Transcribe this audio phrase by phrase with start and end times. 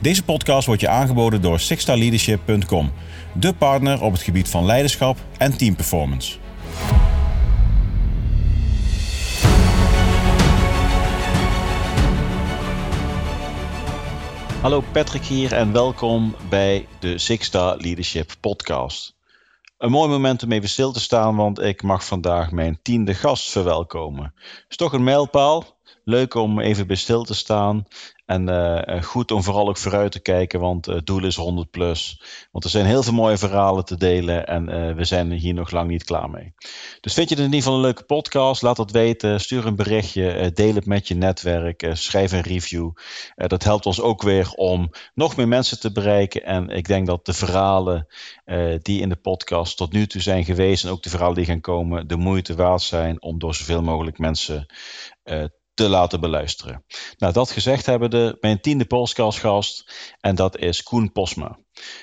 [0.00, 2.92] Deze podcast wordt je aangeboden door sixstarleadership.com,
[3.34, 6.38] de partner op het gebied van leiderschap en teamperformance.
[14.60, 19.16] Hallo Patrick hier en welkom bij de Six Star Leadership Podcast.
[19.78, 23.50] Een mooi moment om even stil te staan, want ik mag vandaag mijn tiende gast
[23.50, 24.34] verwelkomen.
[24.68, 25.78] Is toch een mijlpaal?
[26.10, 27.86] Leuk om even bij stil te staan
[28.26, 32.22] en uh, goed om vooral ook vooruit te kijken, want het doel is 100 plus.
[32.50, 35.88] Want er zijn heel veel mooie verhalen te delen en we zijn hier nog lang
[35.88, 36.54] niet klaar mee.
[37.00, 38.62] Dus vind je het in ieder geval een leuke podcast?
[38.62, 39.40] Laat dat weten.
[39.40, 40.50] Stuur een berichtje.
[40.54, 41.90] deel het met je netwerk.
[41.92, 42.90] schrijf een review.
[43.34, 46.44] dat helpt ons ook weer om nog meer mensen te bereiken.
[46.44, 48.06] En ik denk dat de verhalen
[48.82, 51.60] die in de podcast tot nu toe zijn geweest en ook de verhalen die gaan
[51.60, 54.66] komen, de moeite waard zijn om door zoveel mogelijk mensen
[55.22, 56.84] te te laten beluisteren.
[57.18, 61.58] Nou, dat gezegd hebben de mijn tiende podcastgast en dat is Koen Posma.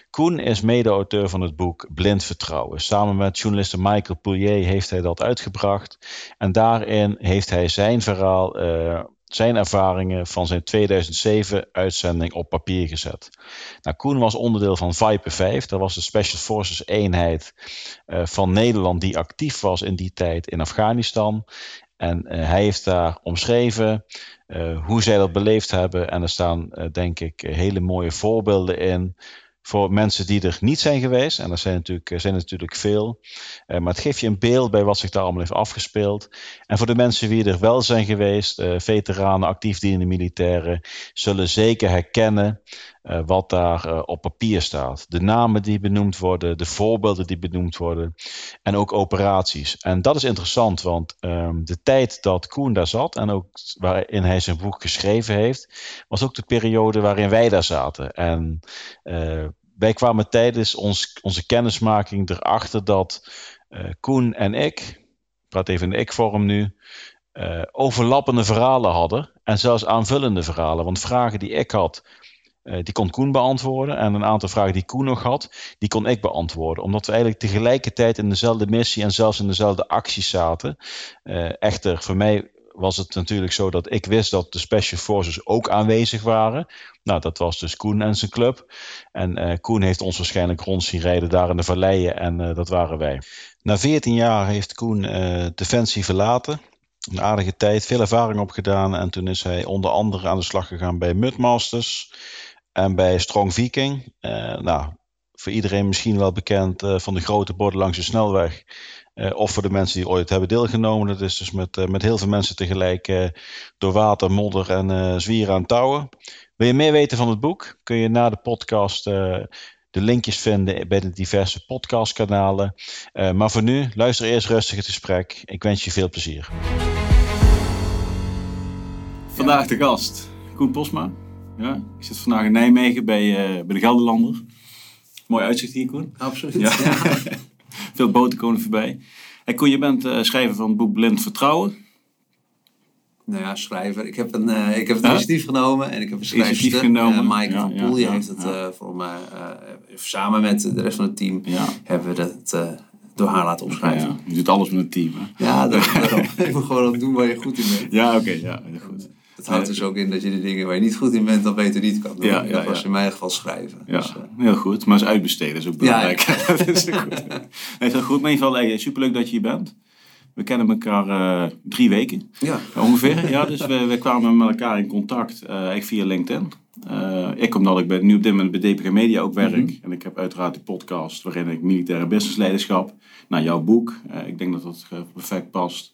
[0.10, 2.82] Koen is mede-auteur van het boek Blind Vertrouwen.
[2.82, 5.98] Samen met journaliste Michael Poulier heeft hij dat uitgebracht.
[6.38, 13.30] En daarin heeft hij zijn verhaal, uh, zijn ervaringen van zijn 2007-uitzending op papier gezet.
[13.82, 15.66] Nou, Koen was onderdeel van Viper 5.
[15.66, 17.54] Dat was de Special Forces eenheid
[18.08, 21.46] uh, van Nederland die actief was in die tijd in Afghanistan.
[21.98, 24.06] En uh, hij heeft daar omschreven
[24.48, 26.10] uh, hoe zij dat beleefd hebben.
[26.10, 29.16] En er staan, uh, denk ik, hele mooie voorbeelden in
[29.62, 31.40] voor mensen die er niet zijn geweest.
[31.40, 33.20] En er zijn natuurlijk, zijn natuurlijk veel.
[33.68, 36.30] Maar het geeft je een beeld bij wat zich daar allemaal heeft afgespeeld.
[36.66, 40.82] En voor de mensen die er wel zijn geweest, veteranen, actief dienende militairen,
[41.14, 42.62] zullen zeker herkennen
[43.08, 45.06] uh, wat daar op papier staat.
[45.10, 48.16] De namen die benoemd worden, de voorbeelden die benoemd worden.
[48.64, 49.78] En ook operaties.
[49.78, 53.48] En dat is interessant, want um, de tijd dat Koen daar zat en ook
[53.80, 55.74] waarin hij zijn boek geschreven heeft,
[56.08, 58.12] was ook de periode waarin wij daar zaten.
[58.12, 58.60] En
[59.78, 63.32] wij kwamen tijdens ons, onze kennismaking erachter dat
[64.00, 65.06] Koen en ik, ik
[65.48, 66.76] praat even in ik-vorm nu,
[67.72, 70.86] overlappende verhalen hadden en zelfs aanvullende verhalen.
[70.86, 72.04] Want vragen die ik had,
[72.68, 73.98] die kon Koen beantwoorden.
[73.98, 76.84] En een aantal vragen die Koen nog had, die kon ik beantwoorden.
[76.84, 80.78] Omdat we eigenlijk tegelijkertijd in dezelfde missie en zelfs in dezelfde acties zaten.
[81.60, 85.70] echter, voor mij was het natuurlijk zo dat ik wist dat de Special Forces ook
[85.70, 86.68] aanwezig waren.
[87.04, 88.74] Nou, dat was dus Koen en zijn club.
[89.12, 92.70] En uh, Koen heeft ons waarschijnlijk rond zien rijden daar in de valleien en dat
[92.70, 93.22] waren wij.
[93.62, 95.02] Na 14 jaar heeft Koen
[95.56, 96.62] Defensie verlaten.
[97.12, 98.96] Een aardige tijd, veel ervaring opgedaan.
[98.96, 102.12] En toen is hij onder andere aan de slag gegaan bij Mudmasters
[102.78, 104.14] en bij Strong Viking.
[104.62, 104.92] nou,
[105.32, 108.64] voor iedereen misschien wel bekend van de grote borden langs de snelweg.
[109.18, 111.08] Uh, of voor de mensen die ooit hebben deelgenomen.
[111.08, 113.28] Dat is dus met, uh, met heel veel mensen tegelijk uh,
[113.78, 116.10] door water, modder en zwieren aan touwen.
[116.56, 117.80] Wil je meer weten van het boek?
[117.84, 122.74] Kun je na de podcast de linkjes vinden bij de diverse podcastkanalen.
[123.14, 125.42] maar voor nu, luister eerst rustig het gesprek.
[125.46, 126.50] Ik wens je veel plezier.
[129.28, 131.12] Vandaag de gast, Koen Posma.
[131.58, 133.34] Ja, ik zit vandaag in Nijmegen bij,
[133.66, 134.42] bij de Gelderlander.
[135.28, 136.14] Mooi uitzicht hier, Koen.
[136.18, 136.54] Absoluut.
[136.54, 136.72] Ja.
[136.84, 137.18] ja.
[137.96, 139.00] Veel boten komen voorbij.
[139.46, 141.76] Hey Koen, je bent uh, schrijver van het boek Blind Vertrouwen.
[143.26, 144.06] Nou ja, schrijver.
[144.06, 146.80] Ik heb een, uh, ik heb het initiatief genomen en ik heb een schrijfster.
[146.80, 147.26] genomen.
[147.26, 149.18] Maaike ja, van Poel, ja, heeft het voor mij,
[149.96, 151.42] samen met de rest van het team,
[151.84, 152.58] hebben we dat
[153.16, 154.20] door haar laten omschrijven.
[154.26, 155.46] Je doet alles met een team, hè?
[155.46, 156.26] Ja, dat, daarom.
[156.38, 157.92] je moet gewoon doen waar je goed in bent.
[157.92, 159.10] Ja, oké, okay, ja, goed.
[159.48, 161.44] Het houdt dus ook in dat je de dingen waar je niet goed in bent,
[161.44, 162.26] dan beter niet kan doen.
[162.26, 163.80] Ja, ja, dat was in mijn geval schrijven.
[163.86, 164.86] Ja, dus, uh, heel goed.
[164.86, 166.20] Maar is uitbesteden is ook belangrijk.
[166.20, 167.28] Ja, dat is goed.
[167.80, 168.22] Nee, heel goed.
[168.22, 169.76] Maar in ieder geval, superleuk dat je hier bent.
[170.34, 172.32] We kennen elkaar uh, drie weken.
[172.40, 172.60] Ja.
[172.76, 173.30] Ongeveer.
[173.30, 175.44] Ja, dus we, we kwamen met elkaar in contact.
[175.50, 176.52] Uh, ik via LinkedIn.
[176.92, 179.56] Uh, ik omdat ik bij, nu op dit moment bij DPG Media ook werk.
[179.56, 179.78] Mm -hmm.
[179.82, 182.94] En ik heb uiteraard de podcast waarin ik militaire businessleiderschap.
[183.28, 183.94] naar jouw boek.
[184.26, 185.94] ik denk dat dat perfect past.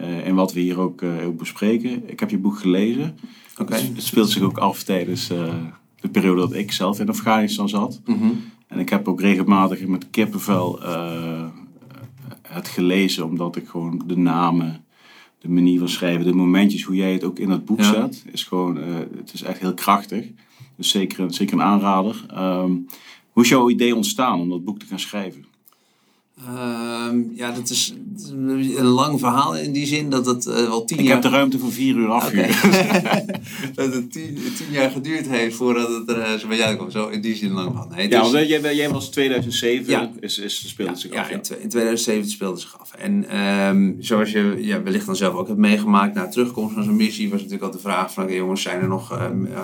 [0.00, 2.10] Uh, en wat we hier ook, uh, ook, bespreken.
[2.10, 3.18] Ik heb je boek gelezen.
[3.60, 3.80] Okay.
[3.80, 5.54] Het, het speelt zich ook af tijdens uh,
[6.00, 8.00] de periode dat ik zelf in Afghanistan zat.
[8.04, 8.44] Mm -hmm.
[8.66, 10.80] En ik heb ook regelmatig met kippenvel
[12.42, 14.84] het gelezen, omdat ik gewoon de namen,
[15.38, 17.92] de manier van schrijven, de momentjes, hoe jij het ook in het boek ja.
[17.92, 18.76] zet, is gewoon,
[19.16, 20.26] het is echt heel krachtig.
[20.76, 22.26] Dus zeker, zeker een aanrader.
[22.36, 22.86] Um,
[23.38, 25.44] hoe is jouw idee ontstaan om dat boek te gaan schrijven?
[26.46, 27.94] Ehm, ja, dat is,
[28.26, 31.16] een lang verhaal in die zin dat het uh, wel tien ik jaar...
[31.16, 32.62] Ik heb de ruimte voor vier uur afgehuurd.
[33.74, 36.92] dat het tien, tien, jaar geduurd heeft voordat het er uh, zo bij uitkomt.
[36.92, 37.88] Zo in die zin lang van.
[37.88, 38.32] Nee, ja, dus...
[38.32, 40.10] want jij, jij was 2007, ja.
[40.20, 41.28] is, is, speelde ja, zich af.
[41.28, 42.92] Ja, in, in 2007 speelde zich af.
[42.92, 46.96] En um, zoals je ja, wellicht dan zelf ook hebt meegemaakt na terugkomst van zo'n
[46.96, 49.58] missie, was natuurlijk al de vraag van, jongens, zijn er nog um, uh,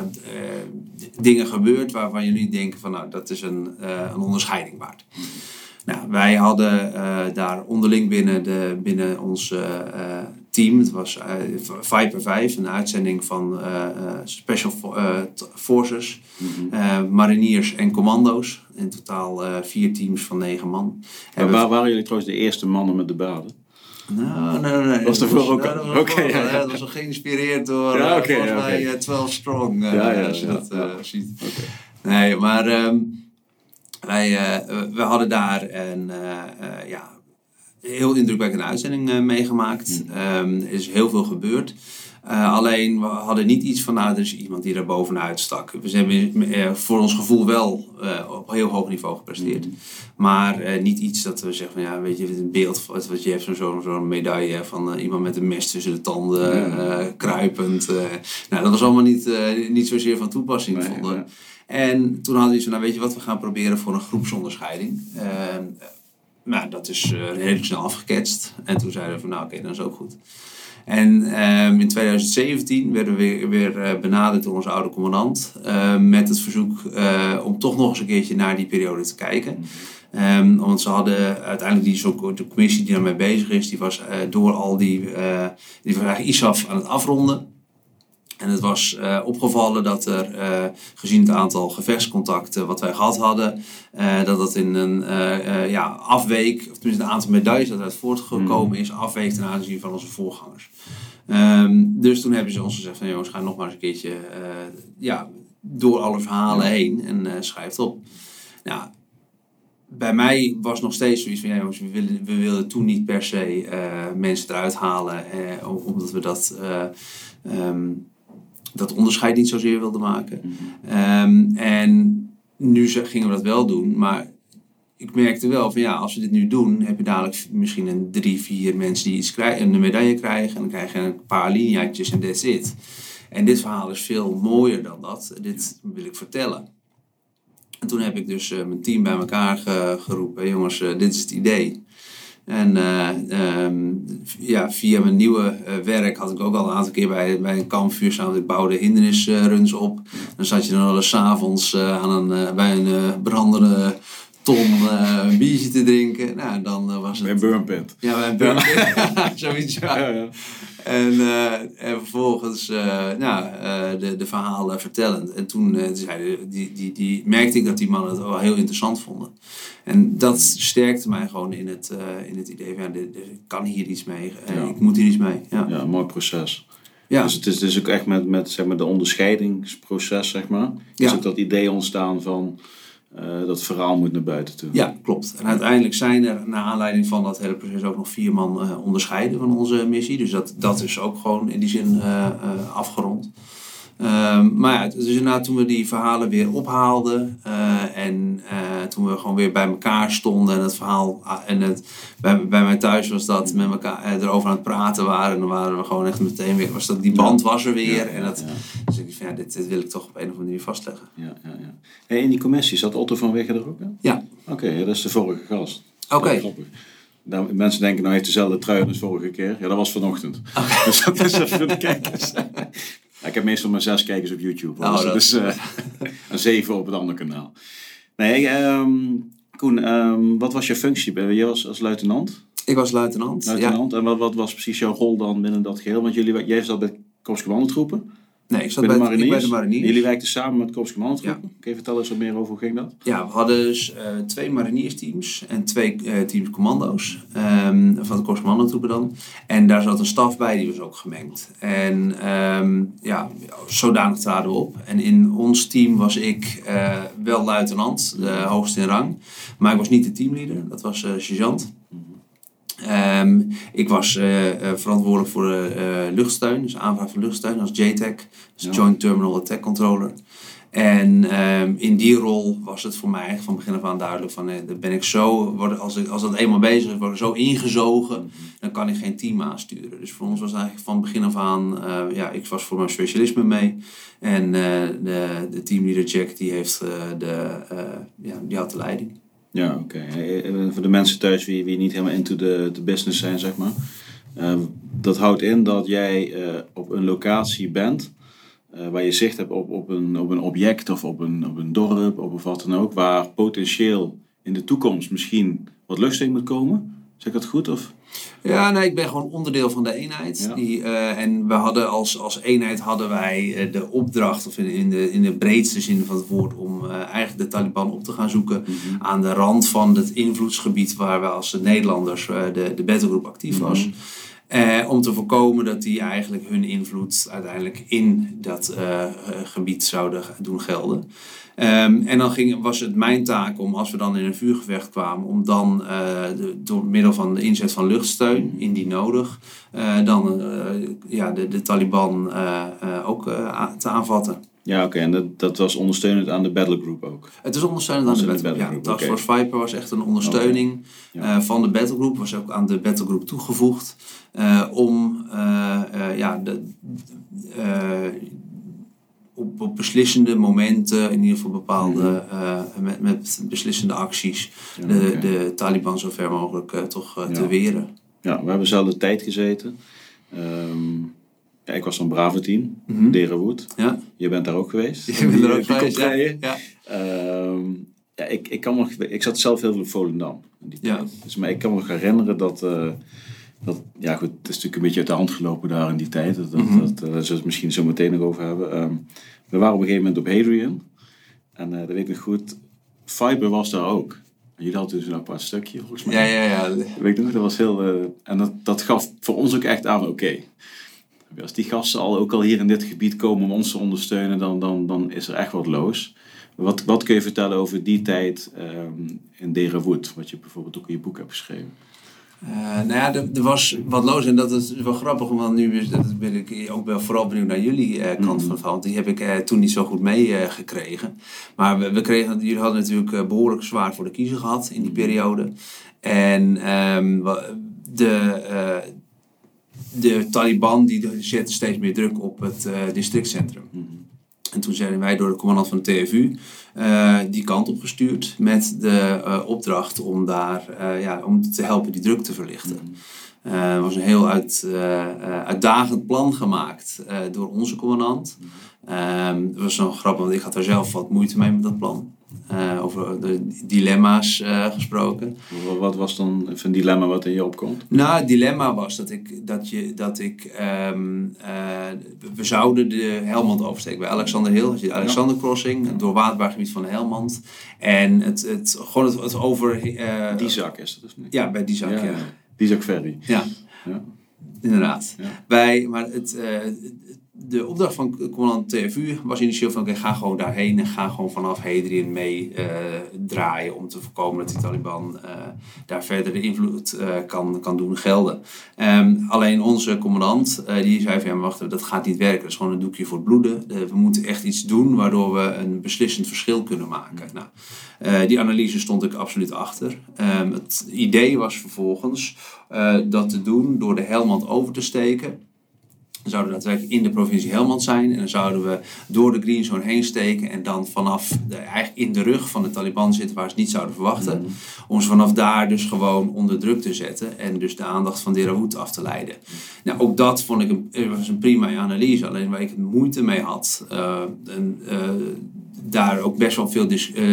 [1.21, 5.05] dingen gebeurd waarvan jullie denken van, nou, dat is een, een onderscheiding waard.
[5.15, 5.31] Mm -hmm.
[5.85, 9.61] Nou, wij hadden uh, daar onderling binnen, de, binnen ons uh,
[10.51, 11.25] team, het was uh,
[11.81, 13.61] Viper 5, een uitzending van
[14.25, 14.73] Special
[15.55, 17.11] Forces, mm -hmm.
[17.11, 18.63] mariniers en commando's.
[18.75, 21.05] In totaal vier teams van negen man.
[21.37, 23.51] Maar waar waren jullie trouwens de eerste mannen met de baden?
[24.09, 25.05] Nou, nee, nee, nee.
[25.05, 25.63] Was er voor ook?
[25.63, 29.83] Nou, dat was, okay, ja, dat was geïnspireerd door ja, okay, volgens mij 12 Strong,
[29.83, 31.03] ja, ja, als je dat ja.
[31.03, 31.43] ziet.
[31.43, 32.19] Okay.
[32.19, 32.85] Nee, maar...
[32.85, 33.24] Um,
[34.07, 36.15] wij, uh, we hadden daar een uh,
[36.61, 37.11] uh, ja,
[37.81, 40.03] heel indrukwekkende uitzending meegemaakt.
[40.39, 41.75] Um, er is heel veel gebeurd.
[42.27, 45.71] alleen we hadden niet iets van, nou, er is iemand die daar bovenuit stak.
[45.83, 47.89] We hebben voor ons gevoel wel
[48.31, 49.67] op heel hoog niveau gepresteerd.
[49.67, 49.75] Mm.
[50.17, 53.43] Maar niet iets dat we zeggen, van, ja, weet je, een beeld wat je hebt,
[53.43, 57.17] zo'n zo, zo medaille van iemand met een mes tussen de tanden, mm.
[57.17, 57.87] kruipend.
[58.51, 59.29] nou, dat was allemaal niet,
[59.71, 61.27] niet zozeer van toepassing, Nee, vonden.
[61.67, 65.01] En toen hadden iets van, nou weet je wat, we gaan proberen voor een groepsonderscheiding.
[65.17, 65.23] Uh,
[66.45, 68.55] nou, dat is uh, redelijk snel afgeketst.
[68.65, 70.17] En toen zeiden we van, nou oké, okay, dat is ook goed.
[70.85, 71.09] En
[71.43, 75.55] um, in 2017 werden we weer, weer uh, benaderd door onze oude commandant.
[75.99, 76.83] met het verzoek
[77.45, 79.65] om toch nog eens een keertje naar die periode te kijken.
[80.39, 84.03] Um, want ze hadden uiteindelijk die, zo, de commissie die daarmee bezig is, die was
[84.31, 85.01] door al die,
[85.83, 87.54] die was eigenlijk ISAF aan het afronden.
[88.39, 90.65] En het was uh, opgevallen dat er, uh,
[90.95, 93.63] gezien het aantal gevechtscontacten wat wij gehad hadden,
[93.99, 95.01] uh, dat dat in een
[95.69, 99.93] ja, afweek, of tenminste het aantal medailles dat uit voortgekomen is, afweek ten aanzien van
[99.93, 100.71] onze voorgangers.
[101.27, 104.17] Um, dus toen hebben ze ons gezegd van jongens, ga nog maar eens een keertje
[104.99, 105.29] ja,
[105.61, 107.99] door alle verhalen heen en schrijf het op.
[108.65, 108.83] Nou,
[109.89, 113.05] bij mij was nog steeds zoiets van, ja jongens, we willen, we willen toen niet
[113.05, 113.69] per se
[114.17, 115.25] mensen eruit halen,
[115.85, 116.59] omdat we dat...
[117.47, 118.13] Um,
[118.75, 120.41] dat onderscheid niet zozeer wilde maken.
[120.43, 121.47] Mm-hmm.
[121.49, 122.19] um, en
[122.57, 124.33] nu gingen we dat wel doen, maar
[124.97, 128.11] ik merkte wel van ja, als we dit nu doen, heb je dadelijk misschien een
[128.11, 130.57] drie, vier mensen die iets krijgen, een medaille krijgen.
[130.57, 132.75] En dan krijg je een paar liniaatjes en that's it.
[133.31, 135.35] En dit verhaal is veel mooier dan dat.
[135.41, 136.69] Dit wil ik vertellen.
[137.81, 140.49] En toen heb ik dus uh, mijn team bij elkaar ge geroepen.
[140.49, 141.83] Jongens, uh, dit is het idee.
[142.45, 143.09] En uh,
[143.65, 144.05] um,
[144.39, 147.59] ja, via mijn nieuwe uh, werk had ik ook al een aantal keer bij, bij
[147.59, 148.37] een kampvuur samen.
[148.37, 150.01] Ik bouwde hindernisruns op.
[150.37, 153.97] Dan zat je dan wel eens s'avonds uh, aan een, bij een brandende
[154.45, 154.89] ton
[155.29, 156.37] een biertje te drinken.
[156.37, 157.27] Nou, dan was het...
[157.27, 157.97] Bij burnpit.
[157.99, 159.33] Ja, bij een burnpit.
[159.35, 159.99] Zoiets, ja.
[159.99, 160.29] ja, ja.
[160.85, 165.33] En, uh, en vervolgens uh, nou, uh, de, de verhalen vertellend.
[165.33, 169.01] En toen zeiden, die, die, die, merkte ik dat die mannen het wel heel interessant
[169.01, 169.29] vonden.
[169.85, 171.91] En dat sterkte mij gewoon in het,
[172.27, 174.33] in het idee van, ja, ik kan hier iets mee.
[174.55, 174.63] Ja.
[174.63, 175.41] Ik moet hier iets mee.
[175.51, 176.67] Ja, ja mooi proces.
[177.09, 177.23] Ja.
[177.23, 180.73] Dus het is, is ook echt met, met zeg maar, de onderscheidingsproces, zeg maar.
[180.97, 181.15] Is Ja.
[181.15, 182.59] ook dat idee ontstaan van
[183.21, 184.69] uh, dat verhaal moet naar buiten toe.
[184.73, 185.35] Ja, klopt.
[185.39, 188.87] En uiteindelijk zijn er naar aanleiding van dat hele proces ook nog vier man uh,
[188.87, 190.19] onderscheiden van onze missie.
[190.19, 192.29] Dus dat, dat is ook gewoon in die zin uh,
[192.75, 193.33] afgerond.
[194.01, 197.41] Um, maar ja, dus inderdaad toen we die verhalen weer ophaalden
[197.95, 198.41] en
[198.89, 201.85] toen we gewoon weer bij elkaar stonden en het verhaal en het,
[202.21, 205.49] bij, bij mij thuis was dat met elkaar erover aan het praten waren en dan
[205.49, 208.23] waren we gewoon echt meteen weer, was dat, die band was er weer Ja, en
[208.23, 208.53] dat, ja.
[208.85, 211.09] dus ik van ja, dit, dit wil ik toch op een of andere manier vastleggen.
[211.15, 211.75] Ja, ja, ja.
[212.07, 213.79] Hey, in die commissie zat Otto van Wegge er ook?
[214.01, 214.25] Ja.
[214.49, 215.83] Oké, dat is de vorige gast.
[216.09, 216.39] Oké.
[216.39, 216.65] Grappig.
[217.23, 219.57] Nou, mensen denken, nou heeft dezelfde trui als vorige keer.
[219.61, 220.41] Ja, dat was vanochtend.
[220.85, 222.33] Dus dat is even voor de kijkers.
[223.27, 224.83] Ik heb meestal maar zes kijkers op YouTube.
[224.85, 225.57] Oh, dus dat- dus, eh,
[226.31, 227.53] en zeven op het andere kanaal.
[228.17, 228.91] Nee, ehm,
[229.57, 231.13] Koen, ehm, wat was je functie?
[231.13, 232.45] bij- Je was als luitenant?
[232.65, 233.45] Ik was luitenant.
[233.45, 233.51] Ja.
[233.51, 233.93] luitenant.
[233.93, 236.03] En wat, wat was precies jouw rol dan binnen dat geheel?
[236.03, 238.11] Want jullie, jij zat bij Korpscommandotroepen,
[238.49, 239.45] Nee, ik zat bij bij, de bij mariniers.
[239.45, 239.87] de mariniers.
[239.87, 241.53] Jullie werkten samen met Korpscommandotroepen.
[241.61, 242.95] Kun je vertellen eens wat meer over hoe ging dat?
[243.03, 247.25] Ja, we hadden dus eh, twee mariniersteams en twee eh, teams commando's.
[247.33, 249.17] ehm, van de Korps Commandotroepen dan.
[249.47, 251.51] En daar zat een staf bij, die was ook gemengd.
[251.59, 253.31] En ehm, ja,
[253.69, 254.77] zodanig traden we op.
[254.85, 259.19] En in ons team was ik eh, wel luitenant, de hoogste in rang.
[259.59, 261.73] Maar ik was niet de teamleader, dat was sergeant.
[262.83, 263.41] Ehm,
[263.73, 268.27] ik was eh, eh, verantwoordelijk voor de eh, luchtsteun, dus aanvraag van luchtsteun als JTAC,
[268.55, 268.71] dus Ja.
[268.71, 270.13] Joint Terminal Attack Controller.
[270.71, 274.49] En ehm, in die rol was het voor mij van begin af aan duidelijk van,
[274.49, 277.33] eh, ben ik zo, word, als, ik, als dat eenmaal bezig is, word ik zo
[277.33, 280.01] ingezogen, dan kan ik geen team aansturen.
[280.01, 281.79] Dus voor ons was eigenlijk van begin af aan,
[282.15, 283.77] ja, ik was voor mijn specialisme mee.
[284.21, 286.81] En de, de teamleader Jack, die, heeft,
[287.19, 287.61] de,
[288.23, 289.19] ja, die had de leiding.
[289.55, 289.99] Ja, oké.
[289.99, 293.57] Eh, eh, Voor de mensen thuis wie niet helemaal into de, de business zijn, zeg
[293.57, 293.73] maar.
[294.35, 294.59] Eh,
[295.01, 298.13] dat houdt in dat jij eh, op een locatie bent
[298.91, 301.73] waar je zicht hebt op, op, een, op een object of op een, op een
[301.73, 306.43] dorp of wat dan ook, waar potentieel in de toekomst misschien wat lucht in moet
[306.43, 306.95] komen.
[307.17, 307.69] Zeg ik dat goed?
[307.69, 307.94] Of?
[308.43, 310.47] Ja, nee, ik ben gewoon onderdeel van de eenheid.
[310.49, 310.55] Ja.
[310.55, 314.67] Die, eh, en we hadden als, als eenheid hadden wij eh, de opdracht, of in,
[314.67, 318.05] in, de, in de breedste zin van het woord, om eh, eigenlijk de Taliban op
[318.05, 318.65] te gaan zoeken
[318.99, 323.89] aan de rand van het invloedsgebied waar we als Nederlanders de, de battlegroep actief was.
[324.47, 329.05] Eh, om te voorkomen dat die eigenlijk hun invloed uiteindelijk in dat eh,
[329.45, 331.11] gebied zouden doen gelden.
[331.55, 334.91] Ehm, en dan ging, was het mijn taak om, als we dan in een vuurgevecht
[334.91, 335.89] kwamen, om dan eh,
[336.37, 339.39] de- door middel van de inzet van luchtsteun, indien nodig,
[339.71, 340.49] eh, dan eh,
[341.09, 342.33] ja, de, de Taliban
[343.07, 343.25] ook
[343.79, 344.37] te aanvatten.
[344.63, 344.99] Ja, oké.
[344.99, 347.29] En dat, dat was ondersteunend aan de battlegroup ook.
[347.43, 348.85] Het is ondersteunend aan de Ondersteunend battlegroep.
[348.87, 351.43] Ja, Task Force Viper was echt een ondersteuning Ja.
[351.43, 352.19] van de battlegroep.
[352.19, 353.97] Was ook aan de battlegroep toegevoegd.
[354.73, 355.27] om
[356.17, 356.63] ja, de,
[359.35, 364.51] op, op beslissende momenten, in ieder geval bepaalde, eh, met, met beslissende acties,
[364.81, 367.89] Ja, de, de Taliban zo ver mogelijk eh, toch eh, te weren.
[368.21, 369.77] Ja, we hebben zelf de tijd gezeten.
[370.33, 370.99] Ehm,
[371.65, 373.11] ja, ik was van Bravo team, Mhm.
[373.11, 373.67] Derenwood.
[373.77, 375.07] Ja, Je bent daar ook geweest.
[375.19, 375.97] je bent er ook geweest.
[376.41, 376.57] Ja.
[376.85, 377.65] Ehm,
[378.15, 380.41] ja, ik, ik, kan nog, ik zat zelf heel veel op Volendam.
[380.63, 380.97] In die Ja.
[380.97, 381.11] tijd.
[381.25, 382.63] Dus, maar ik kan me nog herinneren dat,
[383.65, 383.83] dat...
[383.99, 386.37] Ja goed, het is natuurlijk een beetje uit de hand gelopen daar in die tijd.
[386.37, 386.79] Dat, dat, Mhm.
[386.79, 388.73] dat, eh, daar zullen we het misschien zo meteen nog over hebben.
[388.73, 388.93] Ehm,
[389.49, 390.83] we waren op een gegeven moment op Hadrian.
[391.53, 392.57] En eh dat weet ik nog goed.
[393.05, 394.13] Fiber was daar ook.
[394.57, 396.15] En jullie hadden dus een apart stukje volgens mij.
[396.15, 396.69] Ja, ja, ja.
[396.69, 397.83] Dat weet ik nog, dat was heel...
[397.83, 400.37] eh, en dat, dat gaf voor ons ook echt aan, oké.
[401.43, 404.39] als die gasten al, ook al hier in dit gebied komen om ons te ondersteunen,
[404.39, 406.15] dan, dan, dan is er echt wat los.
[406.55, 408.93] Wat, wat kun je vertellen over die tijd ehm
[409.37, 411.73] in Derawood, wat je bijvoorbeeld ook in je boek hebt geschreven?
[412.53, 415.79] Eh, nou ja, er, er was wat los en dat is wel grappig, want nu
[415.79, 418.71] is, dat ben ik ook wel vooral benieuwd naar jullie eh, kant van het verhaal.
[418.71, 421.19] Want die heb ik eh, toen niet zo goed meegekregen.
[421.57, 424.83] maar we, we kregen, jullie hadden natuurlijk eh, behoorlijk zwaar voor de kiezer gehad in
[424.83, 425.53] die periode.
[426.01, 427.23] En ehm,
[427.93, 428.83] de,
[429.93, 433.63] de Taliban die zetten steeds meer druk op het districtcentrum.
[434.55, 436.37] En toen zijn wij door de commandant van de TFU
[436.75, 441.63] eh, die kant op gestuurd met de eh, opdracht om daar eh, ja, om te
[441.63, 442.97] helpen die druk te verlichten.
[443.43, 444.67] Eh, Er was een heel uit,
[445.45, 448.39] uitdagend plan gemaakt door onze commandant.
[448.87, 451.79] Ehm, het was nog grappig, want ik had daar zelf wat moeite mee met dat
[451.79, 452.13] plan.
[452.47, 455.37] Eh, over de dilemma's eh, gesproken.
[455.79, 457.85] Wat, was dan een dilemma wat in je opkomt?
[457.89, 461.53] Nou, het dilemma was dat ik, dat je, dat ik ehm, eh,
[462.35, 466.83] we zouden de Helmand oversteken bij Alexander Hill, de Alexander Crossing, het doorwaadbaar gebied van
[466.83, 467.43] de Helmand.
[467.79, 469.81] En het, het, gewoon het, het over.
[470.37, 471.33] Die zak is het of niet?
[471.33, 472.05] Ja, bij die zak, ja.
[472.05, 472.15] ja.
[472.57, 473.17] Die zak ferry.
[473.21, 473.45] ja.
[473.85, 474.03] Ja.
[474.61, 475.15] Inderdaad.
[475.19, 475.45] Ja.
[475.47, 476.59] Wij, maar het, eh,
[477.37, 481.31] de opdracht van commandant TFU was initieel van oké, ga gewoon daarheen en ga gewoon
[481.31, 482.67] vanaf Hadrian mee eh,
[483.27, 485.31] draaien om te voorkomen dat die Taliban eh,
[485.87, 488.43] daar verder de invloed eh, kan, kan doen gelden.
[488.77, 492.41] Ehm, alleen onze commandant die zei van ja, wacht dat gaat niet werken.
[492.41, 493.65] Dat is gewoon een doekje voor het bloeden.
[493.69, 497.29] We moeten echt iets doen waardoor we een beslissend verschil kunnen maken.
[497.33, 499.99] Nou, die analyse stond ik absoluut achter.
[500.17, 502.37] Ehm, het idee was vervolgens
[503.05, 505.39] dat te doen door de Helmand over te steken.
[506.25, 508.13] Dan zouden we daadwerkelijk in de provincie Helmand zijn.
[508.13, 510.51] En dan zouden we door de Green Zone heen steken.
[510.51, 513.71] En dan vanaf de, eigenlijk in de rug van de Taliban zitten waar ze niet
[513.71, 514.47] zouden verwachten.
[514.89, 517.39] Om ze vanaf daar dus gewoon onder druk te zetten.
[517.39, 519.35] En dus de aandacht van Derawood af te leiden.
[519.85, 522.27] Nou, ook dat vond ik een, was een prima analyse.
[522.29, 523.87] Alleen waar ik het moeite mee had.
[523.89, 524.23] eh,
[524.87, 524.99] eh,
[525.87, 527.25] daar ook best wel veel dis- eh,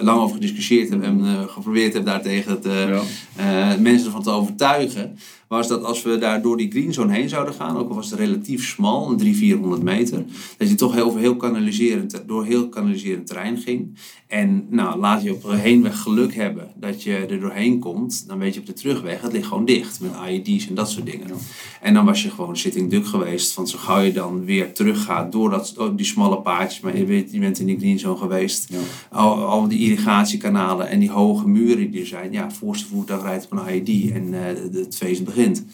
[0.00, 3.72] lang over gediscussieerd heb en eh, geprobeerd heb daartegen te, Ja.
[3.72, 7.28] eh, mensen ervan te overtuigen, was dat als we daar door die green zone heen
[7.28, 10.24] zouden gaan, ook al was het relatief smal, een 300, 400 meter,
[10.58, 13.96] dat je toch heel, over heel kanaliserend, door heel kanaliserend terrein ging.
[14.26, 18.38] En nou, laat je op de heenweg geluk hebben dat je er doorheen komt, dan
[18.38, 21.26] weet je op de terugweg, het ligt gewoon dicht met IED's en dat soort dingen.
[21.80, 25.32] En dan was je gewoon sitting duck geweest, van zo gauw je dan weer teruggaat
[25.32, 28.66] door dat, die smalle paadjes, maar je, weet, je bent in die green zone geweest,
[28.72, 28.78] Ja.
[29.10, 32.32] al, al die irrigatiekanalen en die hoge muren die er zijn.
[32.32, 35.64] Ja, voorste voertuig rijdt op een IED en eh, het feest begint.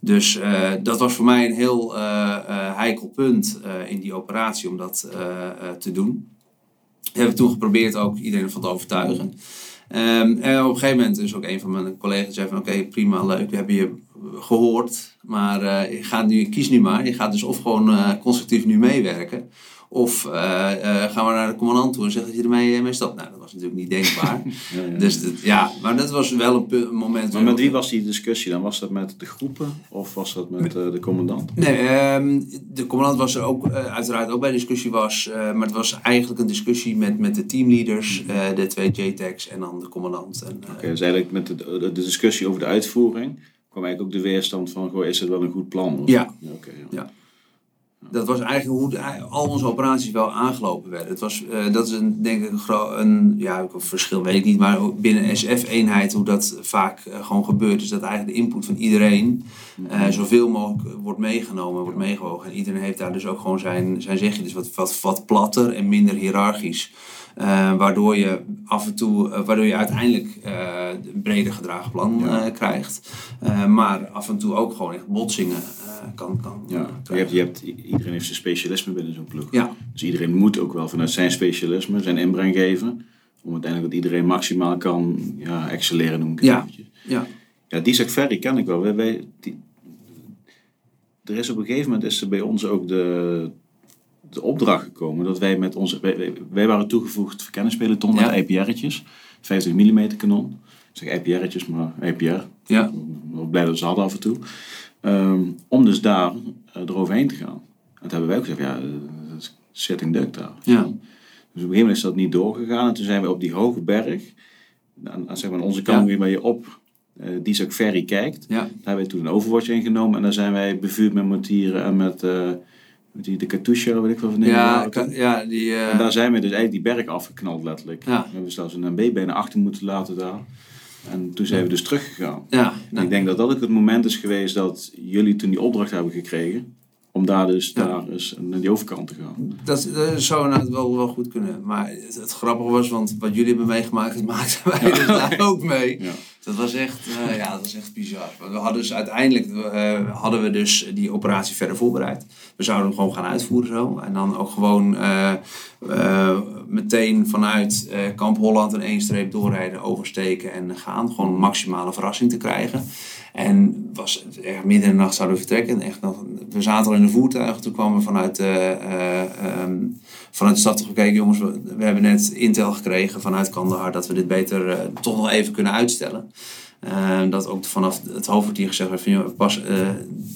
[0.00, 4.76] Dus eh, dat was voor mij een heel eh, heikel punt in die operatie om
[4.76, 5.08] dat
[5.78, 6.28] te doen.
[7.12, 9.34] hebben we toen geprobeerd ook iedereen ervan te overtuigen.
[9.88, 12.84] Ehm, en op een gegeven moment is ook een van mijn collega's zei van oké,
[12.84, 13.94] prima, leuk, we hebben je
[14.34, 15.16] gehoord.
[15.22, 17.06] Maar uh, je gaat nu, kies nu maar.
[17.06, 19.50] Je gaat dus of gewoon uh, constructief nu meewerken.
[19.92, 20.32] Of uh,
[21.10, 23.16] gaan we naar de commandant toe en zeggen dat je ermee mee stapt.
[23.16, 24.42] Nou, dat was natuurlijk niet denkbaar.
[24.74, 24.98] ja, ja.
[24.98, 27.32] Dus dat, ja, maar dat was wel een moment.
[27.32, 28.62] Maar met wie was die discussie dan?
[28.62, 31.56] Was dat met de groepen of was dat met de commandant?
[31.56, 35.30] Nee, um, de commandant was er ook uiteraard ook bij de discussie was.
[35.34, 39.80] maar het was eigenlijk een discussie met, met de teamleaders, de twee JTACs en dan
[39.80, 40.42] de commandant.
[40.44, 44.28] Oké, okay, dus eigenlijk met de, de, discussie over de uitvoering kwam eigenlijk ook de
[44.28, 45.98] weerstand van, goh, is het wel een goed plan?
[45.98, 46.08] Of?
[46.08, 46.34] Ja.
[46.40, 47.10] Ja, okay, ja.
[48.10, 51.08] Dat was eigenlijk hoe al onze operaties wel aangelopen werden.
[51.08, 54.44] Het was, uh, dat is een, denk ik een, een ja, een verschil, weet ik
[54.44, 58.42] niet, maar binnen een SF-eenheid hoe dat vaak uh, gewoon gebeurt, is dat eigenlijk de
[58.42, 59.44] input van iedereen
[59.90, 62.50] uh, zoveel mogelijk wordt meegenomen, wordt meegewogen.
[62.50, 64.42] En iedereen heeft daar dus ook gewoon zijn, zijn zegje.
[64.42, 66.92] Dus wat, wat, wat platter en minder hiërarchisch.
[67.76, 70.38] Waardoor je af en toe, waardoor je uiteindelijk
[71.12, 72.50] een breder gedragen plan ja.
[72.50, 73.10] krijgt.
[73.68, 75.62] maar af en toe ook gewoon echt botsingen
[76.14, 76.86] kan, kan ja.
[77.02, 77.62] je hebt, je hebt,
[77.92, 79.48] Iedereen heeft zijn specialisme binnen zo'n ploeg.
[79.50, 79.76] Ja.
[79.92, 83.06] Dus iedereen moet ook wel vanuit zijn specialisme zijn inbreng geven.
[83.42, 86.66] Om uiteindelijk dat iedereen maximaal kan ja, excelleren, noem ik het ja.
[87.04, 87.26] Ja.
[87.68, 88.80] Ja, die Ferry ken ik wel.
[88.80, 89.58] Wij, wij, die,
[91.24, 93.50] er is op een gegeven moment is er bij ons ook de,
[94.30, 96.00] de opdracht gekomen dat wij met onze.
[96.00, 99.04] Wij, wij waren toegevoegd verkenningspeloton met IPR'tjes,
[99.40, 100.58] 50 mm kanon.
[100.92, 102.44] Ik zeg IPR'tjes, maar IPR.
[102.66, 102.92] Ja.
[103.34, 104.36] Ik blij dat ze hadden af en toe.
[105.00, 106.32] Um, om dus daar
[106.76, 107.62] uh, eroverheen te gaan.
[108.02, 108.80] En toen hebben wij ook gezegd, ja,
[109.30, 110.52] dat is setting duck daar.
[110.62, 110.82] Ja.
[110.82, 112.88] Dus op een gegeven moment is dat niet doorgegaan.
[112.88, 114.22] En toen zijn we op die hoge berg,
[115.04, 116.16] aan, aan zeg maar, aan onze kant ja.
[116.16, 116.80] waar je op
[117.20, 118.44] uh, die Ferry kijkt.
[118.48, 118.58] Ja.
[118.58, 120.16] Daar hebben wij toen een Overwatch ingenomen.
[120.16, 122.22] En dan zijn wij bevuurd met mortieren en met...
[122.22, 122.50] Uh,
[123.14, 125.90] die, de Katusha, weet ik wel van ja, ja, die, uh...
[125.90, 128.04] En daar zijn we dus eigenlijk die berg afgeknald letterlijk.
[128.04, 128.22] Ja.
[128.22, 130.40] We hebben zelfs een MB bijna achter moeten laten daar.
[131.10, 132.46] En toen zijn we dus teruggegaan.
[132.48, 133.04] Ja, nou.
[133.04, 136.12] Ik denk dat dat ook het moment is geweest dat jullie toen die opdracht hebben
[136.12, 136.76] gekregen.
[137.14, 137.86] Om daar dus ja.
[137.86, 139.58] daar dus naar die overkant te gaan.
[139.64, 141.60] Dat, dat zou nou wel, wel goed kunnen.
[141.64, 145.62] Maar het, het, grappige was, want wat jullie hebben meegemaakt, maakten wij dus daar ook
[145.62, 146.00] mee.
[146.44, 148.30] Dat was echt, uh, ja, dat was echt bizar.
[148.50, 152.26] We hadden dus uiteindelijk uh, hadden we dus die operatie verder voorbereid.
[152.56, 154.00] We zouden hem gewoon gaan uitvoeren zo.
[154.04, 160.76] En dan ook gewoon uh, meteen vanuit Kamp Holland een één streep doorrijden, oversteken en
[160.76, 161.12] gaan.
[161.12, 162.84] Gewoon maximale verrassing te krijgen.
[163.32, 165.80] En was echt midden in de nacht zouden we vertrekken.
[165.80, 166.16] Echt nog,
[166.50, 167.62] we zaten al in de voertuigen.
[167.62, 170.00] Toen kwamen we vanuit, um,
[170.30, 171.14] vanuit de stad gekeken.
[171.14, 175.30] Jongens, we, we, hebben net intel gekregen vanuit Kandahar dat we dit beter toch nog
[175.30, 176.31] even kunnen uitstellen.
[176.84, 179.88] Uh, dat ook vanaf het hoofdkwartier gezegd werd van, joh, pas, uh,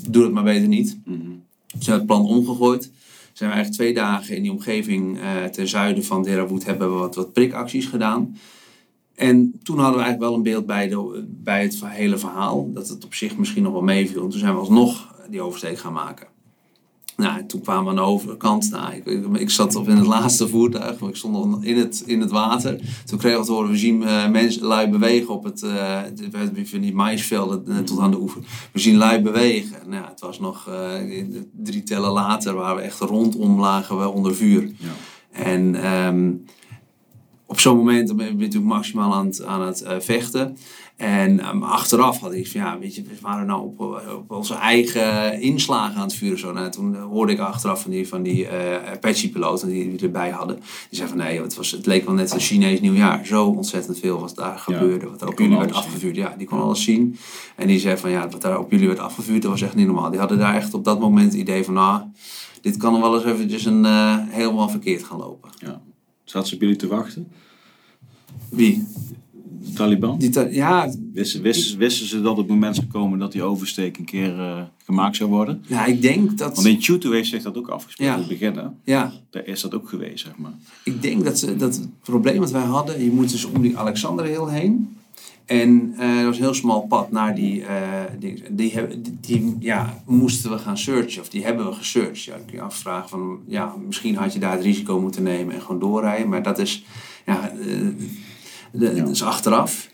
[0.09, 0.99] doe het maar beter niet.
[1.05, 1.43] Mm -hmm.
[1.67, 2.91] Ze hebben het plan omgegooid.
[3.33, 5.19] Zijn we eigenlijk twee dagen in die omgeving
[5.53, 8.37] ten zuiden van Derawood hebben we wat, wat prikacties gedaan.
[9.15, 12.73] En toen hadden we eigenlijk wel een beeld bij, de, bij het hele verhaal.
[12.73, 14.23] Dat het op zich misschien nog wel meeviel.
[14.25, 16.27] En toen zijn we alsnog die oversteek gaan maken.
[17.17, 18.71] Nou, toen kwamen we aan de overkant.
[18.71, 21.01] Nou, ik, ik, ik, zat op in het laatste voertuig.
[21.01, 22.81] Ik stond in het, in het water.
[23.05, 25.63] Toen kregen we te horen, we zien uh, mensen lui bewegen op het...
[25.63, 26.01] Uh,
[26.65, 28.43] van die maisvelden uh, tot aan de oever.
[28.73, 29.89] We zien lui bewegen.
[29.89, 30.71] Nou, het was nog
[31.53, 34.71] drie tellen later waar we echt rondom lagen we onder vuur.
[34.79, 34.93] Ja.
[35.31, 35.87] En...
[36.07, 36.45] Um,
[37.49, 40.57] op zo'n moment ben je natuurlijk maximaal aan het, aan het vechten.
[40.97, 43.81] En um, achteraf had ik van ja, weet je, we waren nou op,
[44.17, 46.39] op onze eigen inslagen aan het vuren.
[46.39, 46.53] Zo.
[46.53, 48.51] Nou, toen hoorde ik achteraf van die, van die uh,
[48.93, 50.57] Apache-piloten die we erbij hadden.
[50.57, 53.27] Die zeiden van nee, het, was, het leek wel net een Chinees nieuwjaar.
[53.27, 55.05] Zo ontzettend veel wat daar gebeurde.
[55.05, 56.17] Ja, wat er op jullie werd afgevuurd.
[56.17, 57.17] Ja, die kon alles zien.
[57.57, 59.87] En die zei van ja, wat daar op jullie werd afgevuurd, dat was echt niet
[59.87, 60.11] normaal.
[60.11, 62.03] Die hadden daar echt op dat moment het idee van nou,
[62.61, 65.51] dit kan wel eens eventjes een, uh, helemaal verkeerd gaan lopen.
[65.59, 65.81] Ja.
[66.25, 67.33] Zat ze op jullie te wachten?
[68.49, 68.87] Wie?
[69.67, 70.19] De Taliban?
[70.19, 70.93] Die ta ja.
[71.13, 74.63] Wisten, wisten, wisten ze dat het moment zou komen dat die oversteek een keer uh,
[74.85, 75.65] gemaakt zou worden?
[75.67, 76.55] Ja, ik denk dat...
[76.55, 78.21] Want in Chutu heeft zich dat ook afgesproken ja.
[78.21, 78.57] in het begin.
[78.57, 78.93] Hè?
[78.93, 79.13] Ja.
[79.31, 80.55] Daar is dat ook geweest, zeg maar.
[80.85, 83.79] Ik denk dat, ze, dat het probleem dat wij hadden, je moet dus om die
[83.79, 84.97] Alexander heel heen.
[85.45, 87.69] En uh, er was een heel smal pad naar die, uh,
[88.19, 92.23] die, die, die, die, ja, moesten we gaan searchen, of die hebben we gesearched.
[92.23, 95.55] Ja, ik kun je afvragen van, ja, misschien had je daar het risico moeten nemen
[95.55, 96.29] en gewoon doorrijden.
[96.29, 96.85] Maar dat is,
[97.27, 97.89] ja, uh,
[98.79, 99.05] de, ja.
[99.05, 99.89] is achteraf.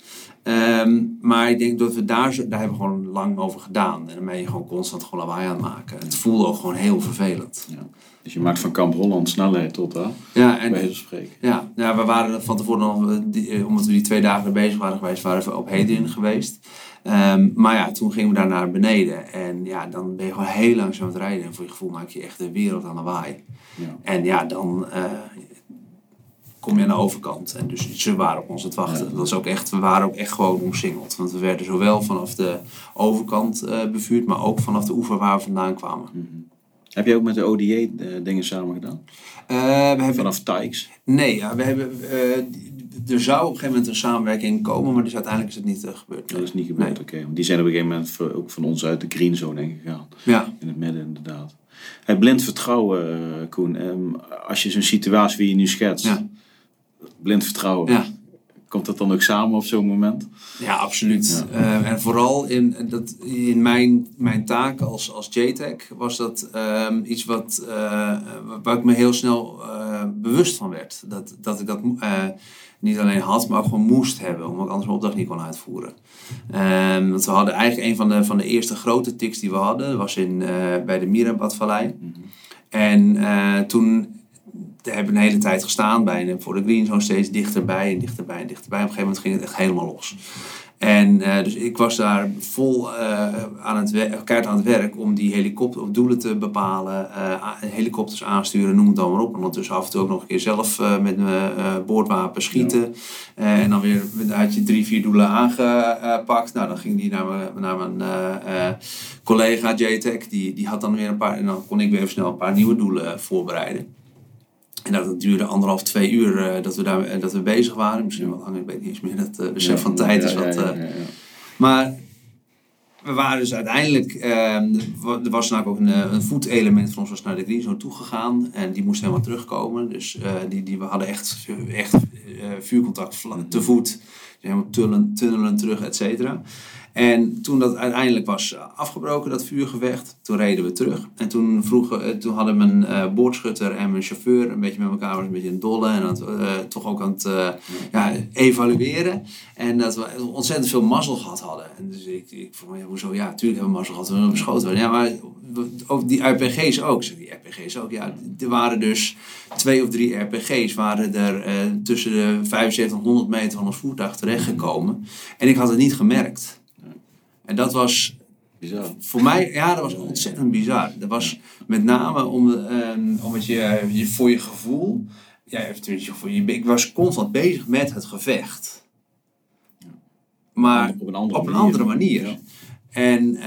[0.44, 4.08] Um, maar ik denk dat we daar, daar hebben we gewoon lang over gedaan.
[4.08, 5.98] En dan ben je gewoon constant gewoon lawaai aan het maken.
[5.98, 7.66] Het voelde ook gewoon heel vervelend.
[7.70, 7.88] Ja.
[8.22, 11.32] Dus je maakt van Kamp Holland snelheid tot daar, ja, en, bij spreken.
[11.40, 14.98] Ja, ja, we waren van tevoren nog, die, omdat we die twee dagen bezig waren
[14.98, 16.68] geweest, waren we op Hedrin geweest.
[17.34, 19.32] Um, maar ja, toen gingen we daar naar beneden.
[19.32, 21.46] En ja, dan ben je gewoon heel langzaam aan het rijden.
[21.46, 23.44] En voor je gevoel maak je echt de wereld aan de waai.
[23.74, 23.96] Ja.
[24.02, 24.86] En ja, dan...
[24.88, 25.04] Uh,
[26.62, 27.54] kom je aan de overkant.
[27.54, 29.04] En dus ze waren op ons aan het wachten.
[29.04, 31.16] Dat was ook echt, we waren ook echt gewoon omsingeld.
[31.16, 32.58] Want we werden zowel vanaf de
[32.94, 36.08] overkant uh, bevuurd, maar ook vanaf de oever waar we vandaan kwamen.
[36.12, 36.48] Mm
[36.88, 37.88] Heb je ook met de ODA uh,
[38.22, 39.00] dingen samen gedaan?
[39.46, 40.90] we hebben, vanaf Tykes?
[41.04, 41.90] Nee, ja, we hebben,
[43.08, 45.86] er zou op een gegeven moment een samenwerking komen, maar dus uiteindelijk is het niet
[45.94, 46.28] gebeurd.
[46.28, 47.26] Dat is niet gebeurd, oké.
[47.28, 50.08] Die zijn op een gegeven moment ook van ons uit de green zone gegaan.
[50.22, 50.54] Ja.
[50.60, 51.54] In het midden inderdaad.
[52.04, 53.86] Het blind vertrouwen, Koen.
[53.86, 54.16] Um,
[54.48, 56.26] als je zo'n situatie wie je nu schetst, ja.
[57.22, 57.92] Blind vertrouwen.
[57.92, 58.04] Ja.
[58.68, 60.28] Komt dat dan ook samen op zo'n moment?
[60.58, 61.46] Ja, absoluut.
[61.52, 61.58] Ja.
[61.58, 66.50] Uh, en vooral in, dat, in mijn, mijn taak als, als JTAG was dat
[66.88, 68.18] um, iets wat, uh,
[68.62, 71.02] waar ik me heel snel uh, bewust van werd.
[71.06, 71.80] Dat, dat ik dat
[72.78, 75.40] niet alleen had, maar ook gewoon moest hebben, omdat ik anders mijn opdracht niet kon
[75.40, 75.92] uitvoeren.
[76.54, 79.56] Um, want we hadden eigenlijk een van de, van de eerste grote tics die we
[79.56, 80.38] hadden, was in,
[80.86, 81.94] bij de Mirabad-vallei.
[82.00, 82.24] Mm -hmm.
[82.68, 84.20] En toen
[84.82, 88.40] hebben we een hele tijd gestaan bij voor de green zone steeds dichterbij en dichterbij
[88.40, 88.82] en dichterbij.
[88.82, 90.16] Op een gegeven moment ging het echt helemaal los.
[90.82, 93.28] En uh, dus ik was daar vol uh,
[93.62, 98.24] aan het kaart aan het werk om die helikopter of doelen te bepalen, uh, helikopters
[98.24, 99.30] aansturen, noem het dan maar op.
[99.30, 101.52] En ondertussen af en toe ook nog een keer zelf met mijn
[101.86, 102.94] boordwapen schieten.
[103.36, 103.42] Ja.
[103.44, 106.54] en dan weer had je drie, vier doelen aangepakt.
[106.54, 108.76] Nou, dan ging die naar mijn, naar mijn
[109.24, 112.12] collega JTEC, die, die had dan weer een paar, en dan kon ik weer even
[112.12, 114.01] snel een paar nieuwe doelen voorbereiden.
[114.82, 118.04] En dat duurde anderhalf, twee uur uh, dat, we daar, uh, dat we bezig waren.
[118.04, 119.16] Misschien wel langer, ik weet niet eens meer.
[119.16, 120.54] Dat uh, besef ja, van tijd is wat...
[120.54, 120.88] Ja, ja,
[121.56, 121.94] maar
[123.02, 124.12] we waren dus uiteindelijk...
[124.12, 124.74] ehm,
[125.24, 128.52] er was namelijk ook een, een voetelement van ons was naar de Green Zone toegegaan.
[128.52, 129.88] En die moest helemaal terugkomen.
[129.88, 130.18] Dus
[130.48, 131.94] die, die, we hadden echt, echt
[132.60, 134.00] vuurcontact te voet.
[134.40, 136.42] Helemaal tunnelen, tunnelen terug, et cetera.
[136.92, 141.08] En toen dat uiteindelijk was afgebroken, dat vuurgevecht, toen reden we terug.
[141.16, 145.16] En toen, vroegen, toen hadden mijn uh, boordschutter en mijn chauffeur een beetje met elkaar
[145.16, 147.28] was een beetje een dolle en uh, toch ook aan het
[147.92, 149.22] ja, evalueren.
[149.54, 151.66] En dat we ontzettend veel mazzel gehad hadden.
[151.78, 153.14] En dus ik, ik vroeg, ja, hoezo?
[153.14, 154.76] Ja, natuurlijk hebben we mazzel gehad, we hebben beschoten.
[154.76, 155.10] Ja, maar
[155.86, 157.16] ook die RPG's ook.
[157.16, 158.14] Die RPG's ook, ja.
[158.38, 159.16] Er waren dus
[159.56, 161.42] twee of drie RPG's waren er
[161.82, 165.06] tussen de 75 en 100 meter van ons voertuig terechtgekomen.
[165.38, 166.60] En ik had het niet gemerkt.
[167.52, 168.16] En dat was
[168.58, 168.94] bizar.
[168.98, 170.90] voor mij, ja, dat was ontzettend bizar.
[170.98, 175.06] Dat was met name om, um, omdat je, je voor je gevoel,
[175.44, 175.60] ja,
[176.12, 178.86] voor je, ik was constant bezig met het gevecht.
[180.52, 181.66] Maar op een andere op een manier.
[181.66, 182.26] andere manier.
[182.26, 182.36] Ja.
[182.90, 183.42] En uh,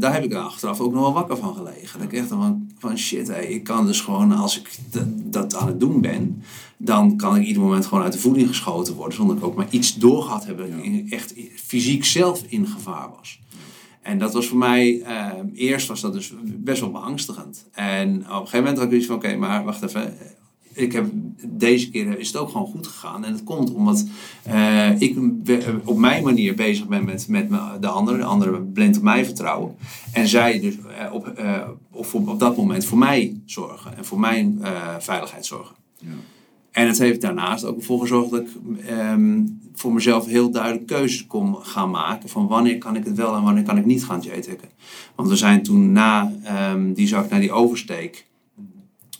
[0.00, 1.98] daar heb ik achteraf ook nog wel wakker van gelegen.
[1.98, 4.78] Dat ik echt van, van shit, hey, ik kan dus gewoon, als ik
[5.24, 6.42] dat aan het doen ben,
[6.76, 9.14] dan kan ik ieder moment gewoon uit de voeding geschoten worden.
[9.14, 10.58] Zonder dat ik ook maar iets doorgehad heb.
[10.58, 13.40] Dat ik echt fysiek zelf in gevaar was.
[14.08, 17.66] En dat was voor mij, uh, eerst was dat dus best wel beangstigend.
[17.72, 20.14] En op een gegeven moment had ik iets van, oké, maar wacht even.
[20.72, 21.06] Ik heb,
[21.46, 23.24] deze keer is het ook gewoon goed gegaan.
[23.24, 24.06] En dat komt omdat
[24.48, 25.16] uh, ik
[25.84, 28.20] op mijn manier bezig ben met, met de anderen.
[28.20, 29.76] De anderen blind op mij vertrouwen.
[30.12, 31.32] En zij dus uh, op,
[31.90, 33.96] op, op dat moment voor mij zorgen.
[33.96, 34.60] En voor mijn
[34.98, 35.76] veiligheid zorgen.
[35.98, 36.08] Ja.
[36.78, 38.48] En het heeft daarnaast ook ervoor gezorgd dat ik
[38.90, 42.28] um, voor mezelf heel duidelijk keuzes kon gaan maken.
[42.28, 44.70] Van wanneer kan ik het wel en wanneer kan ik niet gaan JTAGen.
[45.14, 46.32] Want we zijn toen na
[46.72, 48.26] um, die zak naar die oversteek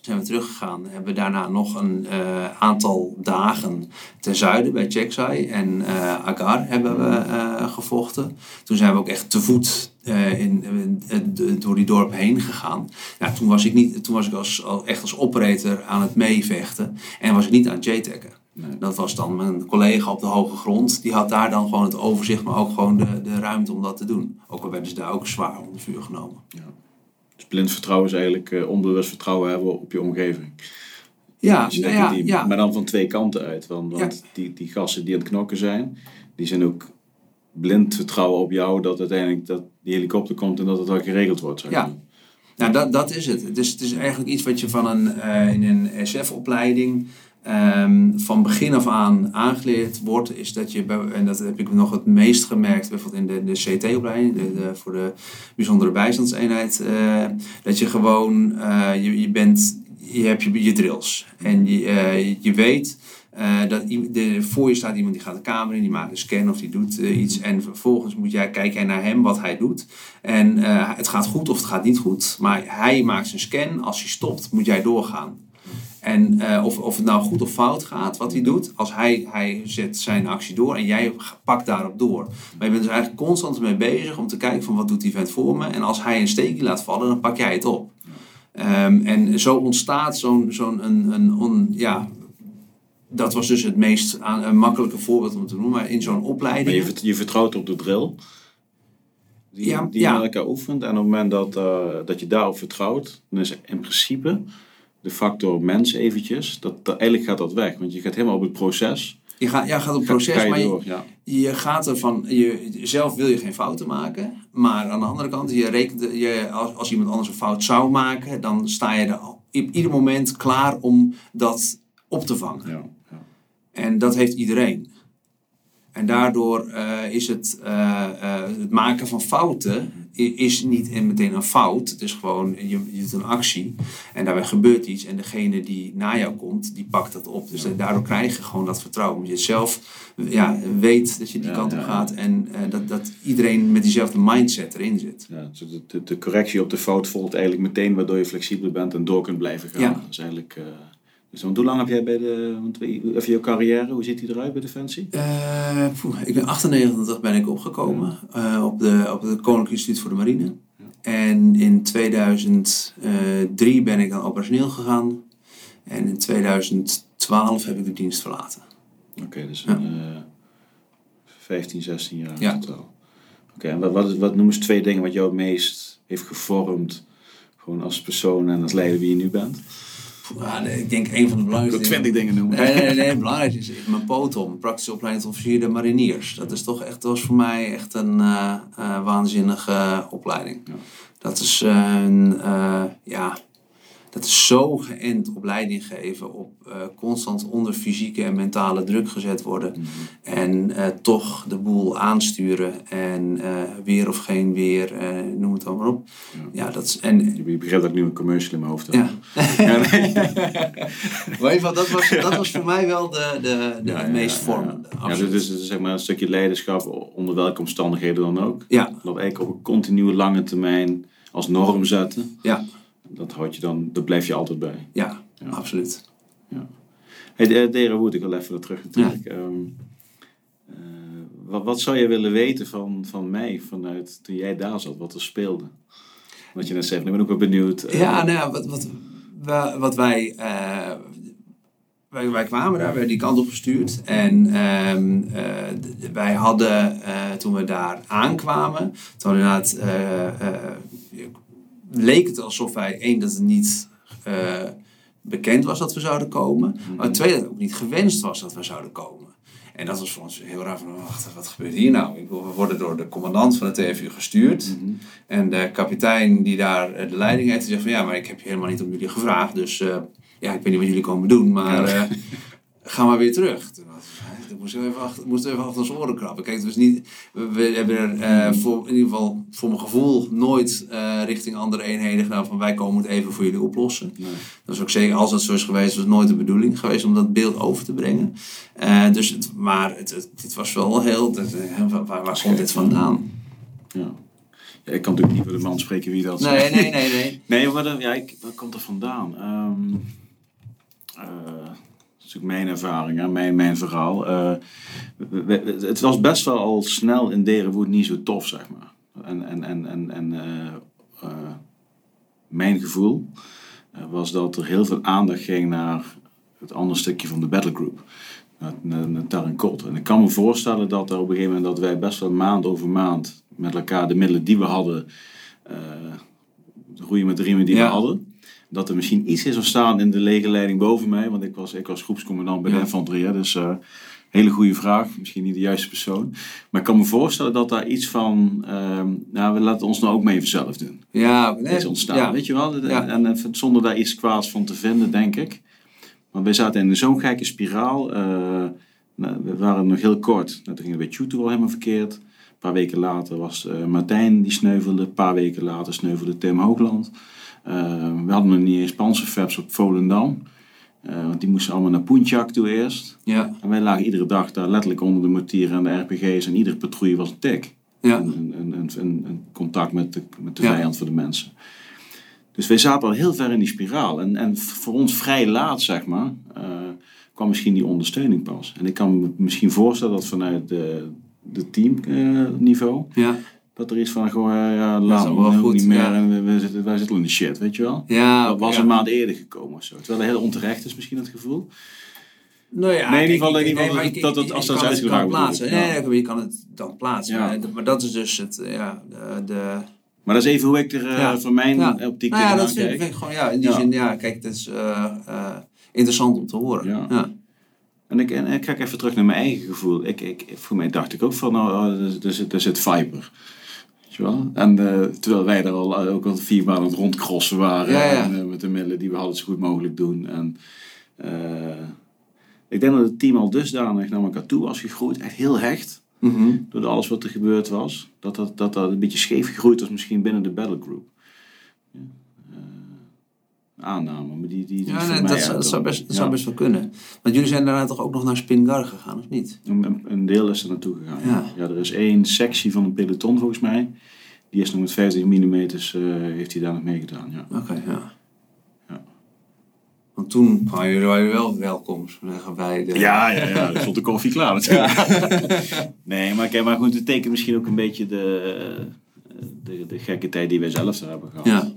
[0.01, 0.83] zijn we teruggegaan.
[0.89, 3.91] Hebben we daarna nog een uh, aantal dagen
[4.21, 8.37] ten zuiden bij Cheksai en uh, Agar hebben we uh, gevochten.
[8.65, 10.65] Toen zijn we ook echt te voet in,
[11.09, 12.89] in, door die dorp heen gegaan.
[13.19, 16.97] Ja, toen was ik, niet, toen was ik als, echt als operator aan het meevechten
[17.21, 18.37] en was ik niet aan het JTAGen.
[18.53, 18.79] Nee.
[18.79, 21.03] Dat was dan mijn collega op de hoge grond.
[21.03, 23.97] Die had daar dan gewoon het overzicht, maar ook gewoon de, de ruimte om dat
[23.97, 24.41] te doen.
[24.49, 26.37] Ook al werden ze daar ook zwaar onder vuur genomen.
[26.49, 26.65] Ja.
[27.37, 30.53] Dus blind vertrouwen is eigenlijk uh, onbewust vertrouwen hebben op je omgeving.
[31.39, 32.47] Ja, Dus nou ja, die, ja.
[32.47, 33.67] Maar dan van twee kanten uit.
[33.67, 34.29] Want, want Ja.
[34.33, 35.99] die, die gasten die aan het knokken zijn,
[36.37, 36.87] die zijn ook
[37.61, 41.41] blind vertrouwen op jou dat uiteindelijk dat die helikopter komt en dat het wel geregeld
[41.41, 41.61] wordt.
[41.61, 41.93] Zeg Ja.
[42.57, 43.43] Nou, dat, dat is het.
[43.43, 47.07] Het is, het is eigenlijk iets wat je van een, eh, in een SF-opleiding
[47.43, 50.39] ehm, van begin af aan aangeleerd wordt.
[50.39, 53.53] Is dat je, bij- en dat heb ik nog het meest gemerkt, bijvoorbeeld in de,
[53.53, 55.13] de CT-opleiding, de, de- voor de
[55.57, 56.81] bijzondere bijstandseenheid.
[56.81, 57.25] eh,
[57.63, 61.27] dat je gewoon, eh, je, je bent, je hebt je, je drills.
[61.39, 62.99] En je, je weet
[63.31, 66.17] eh, dat de, voor je staat iemand die gaat de kamer in, die maakt een
[66.17, 67.41] scan of die doet eh, iets.
[67.41, 69.87] En vervolgens moet jij, kijk jij naar hem wat hij doet.
[70.23, 72.37] En eh, het gaat goed of het gaat niet goed.
[72.41, 73.83] Maar hij maakt zijn scan.
[73.83, 75.47] Als hij stopt, moet jij doorgaan.
[76.01, 78.73] En of, of het nou goed of fout gaat, wat hij doet.
[78.75, 81.13] Als hij, hij zet zijn actie door en jij
[81.45, 82.25] pakt daarop door.
[82.25, 85.13] Maar je bent dus eigenlijk constant mee bezig om te kijken van wat doet die
[85.13, 85.67] vent voor me.
[85.67, 87.91] En als hij een steekje laat vallen, dan pak jij het op.
[88.53, 92.09] Ehm, en zo ontstaat zo'n zo'n een, een ja,
[93.09, 95.71] dat was dus het meest aan, een makkelijke voorbeeld om te noemen.
[95.71, 96.77] Maar in zo'n Maar opleiding.
[96.77, 98.11] je, vert- je vertrouwt op de drill.
[99.51, 100.13] Die, Ja, die ja.
[100.13, 100.83] je met elkaar oefent.
[100.83, 104.41] En op het moment dat, eh, dat je daarop vertrouwt, dan is in principe
[105.01, 107.79] de factor mens eventjes, dat, dat, eigenlijk gaat dat weg.
[107.79, 109.21] Want je gaat helemaal op het proces.
[109.39, 111.05] Je gaat, ja, gaat op Ga- proces, ga je maar je, door, ja.
[111.25, 115.51] je gaat ervan, je, zelf wil je geen fouten maken, maar aan de andere kant,
[115.51, 119.21] je rekent, je, als, als iemand anders een fout zou maken, dan sta je er
[119.27, 122.69] op ieder moment klaar om dat op te vangen.
[122.71, 122.83] Ja.
[123.79, 124.89] En dat heeft iedereen.
[125.99, 131.43] En daardoor eh, is het, eh, eh, het maken van fouten is niet meteen een
[131.43, 131.91] fout.
[131.91, 133.75] Het is gewoon, je, je doet een actie
[134.15, 135.05] en daarbij gebeurt iets.
[135.05, 137.51] En degene die na jou komt, die pakt dat op.
[137.51, 139.27] Dus daardoor krijg je gewoon dat vertrouwen.
[139.27, 139.81] Je zelf
[140.17, 141.85] ja, weet dat je die Ja, kant op ja.
[141.85, 142.13] gaat.
[142.15, 145.27] En dat, dat iedereen met diezelfde mindset erin zit.
[145.29, 148.71] Ja, dus de, de, de correctie op de fout volgt eigenlijk meteen, waardoor je flexibel
[148.71, 149.81] bent en door kunt blijven gaan.
[149.81, 149.93] Ja.
[149.93, 150.57] Dat is eigenlijk,
[151.31, 154.29] dus, want hoe lang heb jij bij de, want, even je carrière, hoe ziet die
[154.29, 155.07] eruit bij Defensie?
[155.11, 159.99] Eh, poeh, ik ben 98 ben ik opgekomen eh, op, de, op het Koninklijk Instituut
[160.01, 160.55] voor de Marine.
[161.01, 165.23] En in 2003 ben ik dan operationeel gegaan.
[165.85, 168.63] En in 2012 heb ik de dienst verlaten.
[169.25, 169.77] Oké, dus Ja.
[169.77, 170.17] een, eh
[171.39, 172.55] 15, 16 jaar Ja.
[172.55, 172.93] in totaal.
[173.55, 177.07] Oké, en wat, wat, noemen ze twee dingen wat jou het meest heeft gevormd,
[177.57, 179.61] gewoon als persoon en als leider wie je nu bent?
[180.63, 182.13] De- ik denk een van de belangrijkste dingen.
[182.13, 182.57] dingen noemen.
[182.59, 186.35] Nee, nee, nee, het belangrijkste is mijn POTOM, praktische opleiding tot officier der mariniers.
[186.35, 190.61] Dat is toch echt, was voor mij echt een eh, eh, waanzinnige opleiding.
[190.65, 190.75] Ja.
[191.19, 193.39] Dat is een, eh, ja,
[194.11, 199.09] dat is zo geënt op leiding geven, op eh, constant onder fysieke en mentale druk
[199.09, 199.71] gezet worden.
[199.71, 200.37] Mhm.
[200.37, 205.67] En eh, toch de boel aansturen en eh, weer of geen weer, eh, noem het
[205.67, 206.09] allemaal op.
[206.53, 206.65] Ja.
[206.65, 208.95] Ja, dat is, en Je begrijpt dat ik nu een commercial in mijn hoofd heb.
[208.95, 209.11] ja.
[209.59, 210.13] Ja, nee.
[211.41, 214.07] Maar in ieder geval, dat was, dat was voor mij wel de, de, de Ja,
[214.07, 214.89] meest ja, vormende.
[215.07, 218.65] Ja, dus, dus zeg maar een stukje leiderschap onder welke omstandigheden dan ook.
[218.69, 222.39] Ja, Dat eigenlijk op een continue lange termijn als norm zetten.
[222.43, 222.65] ja,
[223.19, 224.89] Dat houd je dan, dat blijf je altijd bij.
[224.93, 225.49] ja, Ja.
[225.49, 226.07] absoluut.
[227.35, 229.25] Hey, uh, Dere Wood, ik wil even terug natuurlijk.
[229.25, 229.53] Ehm,
[230.69, 230.75] eh,
[231.45, 235.15] wat, wat zou je willen weten van, van mij vanuit toen jij daar zat, wat
[235.15, 235.65] er speelde?
[236.55, 237.83] Wat je net zei, ik ben ook wel benieuwd.
[237.83, 238.89] eh, Ja, nou ja, wat, wat,
[239.43, 240.93] wa- wat wij, eh,
[242.09, 242.31] wij...
[242.31, 244.01] Wij kwamen daar, werden die kant op gestuurd.
[244.05, 245.53] En ehm, eh,
[246.13, 250.77] wij hadden, eh, toen we daar aankwamen, toen inderdaad, eh, eh,
[251.91, 253.89] leek het alsof wij, één, dat het niet
[254.23, 254.63] eh,
[255.21, 256.77] bekend was dat we zouden komen.
[256.97, 259.27] Maar twee, dat het ook niet gewenst was dat we zouden komen.
[259.75, 262.19] En dat was voor ons heel raar van, wacht, wat gebeurt hier nou?
[262.19, 264.77] Ik we worden door de commandant van de TFU gestuurd.
[264.81, 264.93] mhm.
[265.27, 268.27] En de kapitein die daar eh, de leiding heeft, die zegt van ja, maar ik
[268.27, 269.55] heb je helemaal niet om jullie gevraagd.
[269.55, 269.97] Dus eh,
[270.41, 272.03] ja, ik weet niet wat jullie komen doen, maar eh,
[272.83, 273.71] ga maar weer terug.
[273.71, 274.05] Toen was-
[274.49, 276.45] toen moesten we even achter, moesten we even achter ons oren krabben.
[276.45, 279.81] Kijk, het was niet, we, we hebben er eh, voor, in ieder geval voor mijn
[279.81, 284.13] gevoel nooit eh, richting andere eenheden gedaan van wij komen het even voor jullie oplossen.
[284.17, 284.31] Nee.
[284.65, 287.05] Dat is ook zeker, als het zo is geweest, was het nooit de bedoeling geweest
[287.05, 288.35] om dat beeld over te brengen.
[288.73, 291.55] Eh, dus het, maar het, het, dit was wel heel, dat,
[291.89, 293.31] waar, waar, waar komt dit vandaan?
[293.89, 294.01] Ja.
[294.85, 294.93] ja.
[294.93, 296.75] Ik kan natuurlijk niet voor de man spreken wie dat Nee, zegt.
[296.75, 297.41] nee, nee, nee.
[297.47, 299.35] Nee, maar ja, ik, wat komt er vandaan?
[299.37, 301.58] Eh, dat
[302.29, 304.27] is natuurlijk mijn ervaring, hè, mijn, mijn verhaal.
[304.27, 304.53] Eh,
[305.17, 308.93] we- we- het was best wel al snel in Derenwoerd niet zo tof, zeg maar.
[309.25, 310.67] En, en, en, en, en eh,
[311.23, 311.31] eh,
[312.49, 313.29] mijn gevoel
[314.11, 316.05] was dat er heel veel aandacht ging naar
[316.59, 318.05] het andere stukje van de battlegroup.
[318.59, 319.87] Naar, naar, naar Tarinkot.
[319.87, 322.31] En ik kan me voorstellen dat er op een gegeven moment dat wij best wel
[322.31, 325.07] maand over maand met elkaar de middelen die we hadden,
[326.97, 327.87] roeien met de riemen die Ja.
[327.87, 328.28] we hadden.
[328.69, 331.87] Dat er misschien iets is ontstaan in de legerleiding boven mij, want ik was, ik
[331.87, 333.33] was groepscommandant bij de infanterie.
[333.33, 333.75] Dus eh,
[334.29, 336.35] hele goede vraag, misschien niet de juiste persoon.
[336.71, 340.15] Maar ik kan me voorstellen dat daar iets van, ehm, nou we laten ons nou
[340.15, 341.01] ook maar even zelf doen.
[341.11, 342.33] Ja, nee, Is ontstaan, ja.
[342.33, 342.75] weet je wel?
[342.75, 343.07] En, Ja.
[343.09, 345.63] en, en zonder daar iets kwaads van te vinden, denk ik.
[346.31, 348.13] Want wij zaten in zo'n gekke spiraal.
[348.13, 348.65] eh,
[349.15, 350.49] nou, we waren nog heel kort.
[350.65, 352.15] Nou, toen ging het bij al helemaal verkeerd.
[352.15, 352.21] Een
[352.59, 355.03] paar weken later was eh, Martijn die sneuvelde.
[355.03, 357.11] Een paar weken later sneuvelde Tim Hoogland.
[357.69, 360.43] Eh, we hadden nog niet eens panzerfabs op Volendam.
[361.03, 363.19] Eh, want die moesten allemaal naar Poentjak toe eerst.
[363.25, 366.47] Ja, En wij lagen iedere dag daar letterlijk onder de mortieren en de RPG's.
[366.47, 367.75] En iedere patrouille was een tik.
[368.01, 370.75] ja, Een, een, een, een, contact met de, met de Ja.
[370.75, 371.53] vijand voor de mensen.
[372.53, 374.21] Dus wij zaten al heel ver in die spiraal.
[374.21, 376.63] En, en voor ons vrij laat, zeg maar, eh,
[377.35, 378.75] kwam misschien die ondersteuning pas.
[378.79, 381.09] En ik kan me misschien voorstellen dat vanuit de,
[381.43, 383.37] de teamniveau, ja.
[383.79, 385.99] Dat er iets van, gewoon, ja, is laat wel goed, niet meer.
[385.99, 386.15] ja.
[386.15, 388.05] En we, we zitten, wij zitten in de shit, weet je wel.
[388.07, 388.81] Ja, dat was ja.
[388.81, 389.97] een maand eerder gekomen of zo.
[389.97, 391.69] Terwijl dat heel onterecht is misschien het gevoel.
[392.71, 394.67] Nou ja, Nee, in ieder geval- kijk, in ieder geval maar dat- dat het als
[394.67, 395.67] dat het uitgedragen wordt, plaatsen.
[395.71, 395.87] ja.
[395.87, 397.37] Nee, nee, je kan het dan plaatsen.
[397.37, 397.47] Ja.
[397.47, 399.77] Maar, maar dat is dus het, ja, de, de
[400.25, 403.01] Maar dat is even hoe ik er eh, van mijn optiek nou ja, dat vind,
[403.01, 405.57] ik gewoon, ja, in die zin, ja, kijk, dat is eh, eh,
[405.93, 407.07] interessant om te horen.
[407.11, 407.31] Ja.
[408.07, 410.07] En ik, en ik kijk even terug naar mijn eigen gevoel.
[410.07, 412.79] Ik, ik, voor mij dacht ik ook van, nou, oh, er, er zit, er zit
[412.79, 413.31] Viper.
[414.19, 414.51] Weet je wel?
[414.55, 417.93] En eh, terwijl wij er al, ook al vier maanden aan het rondcrossen waren.
[417.93, 418.23] Ja, ja.
[418.25, 420.27] En, eh, met de middelen die we hadden zo goed mogelijk doen.
[420.27, 420.57] En,
[421.17, 421.87] eh,
[422.69, 425.19] ik denk dat het team al dusdanig naar elkaar toe was gegroeid.
[425.19, 426.03] Echt heel hecht.
[426.19, 426.57] Mhm.
[426.71, 428.11] Door alles wat er gebeurd was.
[428.21, 431.09] Dat dat, dat, dat een beetje scheef gegroeid was misschien binnen de battlegroup.
[433.81, 434.35] Eh, aanname.
[434.35, 436.15] Maar die, die, die is Ja, nee, dat, zou- best, dat ja.
[436.15, 436.93] zou best wel kunnen.
[437.23, 439.61] Want jullie zijn daarna toch ook nog naar Spingar gegaan, of niet?
[440.05, 441.21] Een, deel is er naartoe gegaan.
[441.25, 441.45] Ja.
[441.57, 441.63] Ja.
[441.63, 443.91] er is één sectie van een peloton volgens mij.
[444.51, 447.29] Die is nog met 50 mm heeft hij daar nog meegedaan.
[447.31, 447.59] Ja.
[447.59, 448.13] Oké, ja.
[448.89, 449.05] Ja.
[450.15, 452.99] Want toen waren jullie, waren wel welkom, zeggen, bij de...
[452.99, 454.93] Ja, ja, ja, er stond de koffie klaar natuurlijk.
[456.05, 458.87] nee, maar, kijk, maar goed, het tekent misschien ook een beetje de,
[459.65, 461.47] de, de gekke tijd die wij zelf daar hebben gehad.
[461.47, 461.73] Ja.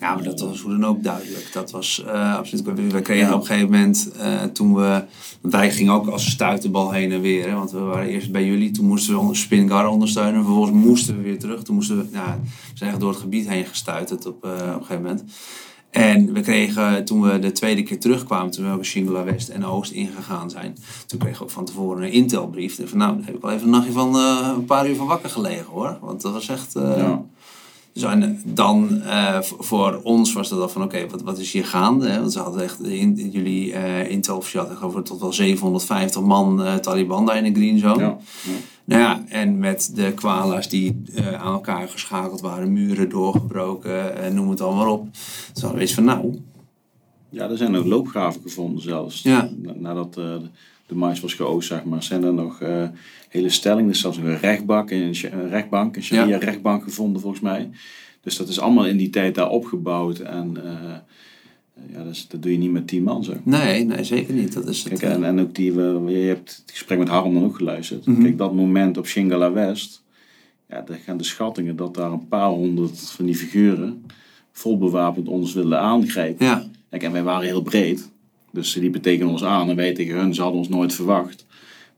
[0.00, 1.52] Ja, maar dat was hoe dan ook duidelijk.
[1.52, 2.92] Dat was eh, absoluut.
[2.92, 3.34] We, kregen Ja.
[3.34, 5.04] op een gegeven moment, eh, toen we.
[5.40, 7.48] Want wij gingen ook als stuiterbal heen en weer.
[7.48, 8.70] Hè, want we waren eerst bij jullie.
[8.70, 10.44] Toen moesten we onder Spingar ondersteunen.
[10.44, 11.62] Vervolgens moesten we weer terug.
[11.62, 12.02] Toen moesten we.
[12.10, 12.18] We
[12.74, 15.24] zijn echt door het gebied heen gestuiterd op, eh, op een gegeven moment.
[15.90, 19.64] En we kregen, toen we de tweede keer terugkwamen, toen we ook Shingela West en
[19.64, 22.78] Oost ingegaan zijn, toen kregen we ook van tevoren een intelbrief.
[22.78, 25.06] En van nou, daar heb ik wel even een nachtje van een paar uur van
[25.06, 25.98] wakker gelegen hoor.
[26.00, 26.72] Want dat was echt.
[26.72, 27.24] Ja.
[27.92, 28.04] Dus
[28.44, 32.08] dan eh, voor ons was dat dan van oké, wat, wat is hier gaande?
[32.08, 32.20] Hè?
[32.20, 36.62] Want ze hadden echt, in, jullie eh Intel officieel had over tot wel 750 man
[36.64, 38.00] eh, Taliban daar in de Green Zone.
[38.02, 38.52] Ja, ja.
[38.84, 41.02] Nou ja, en met de kwala's die
[41.38, 45.02] aan elkaar geschakeld waren, muren doorgebroken, noem het allemaal op.
[45.52, 46.38] Toen hadden we iets van nou,
[47.28, 49.22] Ja, er zijn ook loopgraven gevonden zelfs.
[49.22, 49.50] Ja.
[49.56, 50.20] Na- Nadat
[50.90, 52.88] de, mais was geoost, zeg maar, zijn er nog eh,
[53.28, 53.90] hele stellingen.
[53.90, 55.14] Is zelfs een rechtbank, een,
[55.48, 57.70] rechtbank, een sharia rechtbank gevonden volgens mij.
[58.20, 60.18] Dus dat is allemaal in die tijd daar opgebouwd.
[60.18, 60.72] En eh,
[61.92, 63.36] ja, dat, doe je niet met tien man, zeg.
[63.42, 64.52] nee, nee, zeker niet.
[64.52, 64.98] Dat is het.
[64.98, 68.06] Kijk, en, en ook die, we- je hebt het gesprek met Harm dan ook geluisterd.
[68.06, 68.22] Mhm.
[68.22, 70.02] Kijk, dat moment op Shingala West,
[70.68, 74.04] ja, daar gaan de schattingen dat daar een paar honderd van die figuren
[74.52, 76.46] vol bewapend ons wilden aangrijpen.
[76.46, 78.09] ja, Kijk, en wij waren heel breed.
[78.52, 80.34] Dus die betekenen ons aan en wij tegen hun.
[80.34, 81.46] Ze hadden ons nooit verwacht.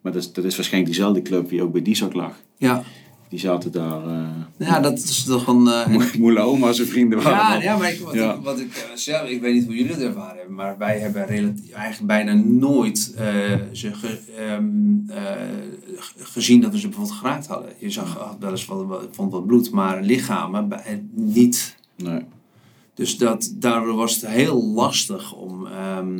[0.01, 2.35] Maar dat is, dat is waarschijnlijk diezelfde club die ook bij Dizak lag.
[2.57, 2.83] ja.
[3.29, 4.07] Die zaten daar...
[4.07, 4.29] eh
[4.69, 5.69] ja, dat is toch een...
[5.69, 8.35] en- Moele oma, zijn vrienden waren Ja, ja, maar ik, wat, Ja.
[8.35, 10.99] Ik, wat ik eh, zelf, ik weet niet hoe jullie het ervaren hebben, maar wij
[10.99, 12.99] hebben relatief, eigenlijk bijna nooit
[13.73, 14.65] ze ge- ehm,
[15.19, 15.33] eh,
[16.19, 17.73] gezien dat we ze bijvoorbeeld geraakt hadden.
[17.79, 21.77] Je zag had wel eens wat, vond wat bloed, maar lichamen bij- niet.
[21.97, 22.21] Nee.
[22.95, 26.19] Dus dat, daardoor was het heel lastig om, ehm,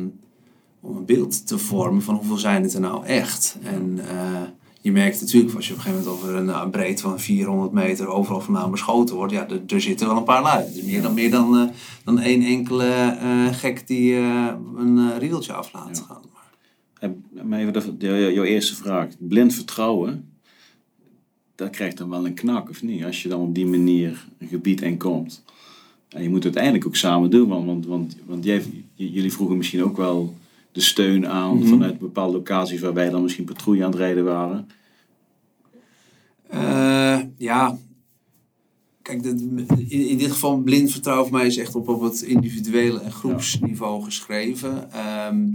[0.83, 3.57] om een beeld te vormen van hoeveel zijn het er nou echt.
[3.63, 4.41] En eh,
[4.81, 7.19] je merkt natuurlijk, als je op een gegeven moment over een, nou, een breedte van
[7.19, 10.63] 400 meter overal vandaan beschoten wordt, ja, er, zitten wel een paar lui.
[10.65, 11.67] Het is meer dan, meer dan, eh,
[12.03, 16.03] dan één enkele eh, gek die eh, een riedeltje af laat Ja.
[16.03, 16.21] gaan.
[16.33, 16.41] Maar,
[16.99, 19.07] En- Maar even de, de- jouw eerste vraag.
[19.19, 20.27] Blind vertrouwen,
[21.55, 23.03] dat krijgt dan wel een knak, of niet?
[23.03, 25.43] Als je dan op die manier een gebied in komt.
[26.09, 28.63] En je moet het uiteindelijk ook samen doen, want, want, want, want jij,
[28.95, 30.35] j- jullie vroegen misschien ook wel
[30.73, 31.67] de steun aan Mhm.
[31.67, 34.67] vanuit bepaalde locaties waar wij dan misschien patrouille aan het rijden waren.
[36.49, 37.77] Eh, ja,
[39.01, 39.41] kijk, dit-
[39.87, 43.11] in, in dit geval blind vertrouwen voor mij is echt op, op het individuele en
[43.11, 44.91] groepsniveau geschreven.
[44.91, 45.47] Ehm,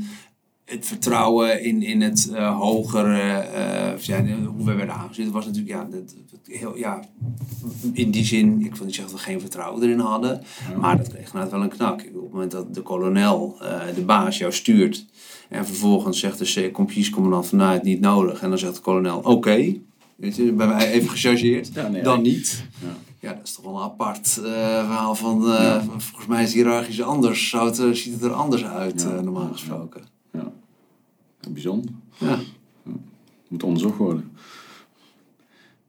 [0.69, 4.25] het vertrouwen in, in het eh, hogere, eh, ja,
[4.57, 7.01] hoe we werden aangezien, was natuurlijk ja, dat, heel, ja,
[7.93, 10.43] in die zin, ik wil niet zeggen dat we geen vertrouwen erin hadden,
[10.81, 12.01] maar dat kreeg inderdaad wel een knak.
[12.01, 15.07] Op het moment dat de kolonel, eh, de baas, jou stuurt
[15.49, 18.43] en vervolgens zegt de compagniescommandant van nou, het niet nodig.
[18.43, 19.75] En dan zegt de kolonel, oké,
[20.17, 22.65] je, bij mij even gechargeerd, Ja, nee, dan niet.
[22.81, 22.97] Ja.
[23.21, 25.43] Ja, dat is toch wel een apart verhaal van,
[25.99, 29.53] volgens mij is het hiërarchisch anders, zou het, ziet het er anders uit, Ja, normaal
[29.53, 30.18] gesproken.
[30.33, 30.53] Ja.
[31.51, 31.91] Bijzonder.
[32.19, 32.39] Ja.
[33.49, 34.31] Moet onderzocht worden.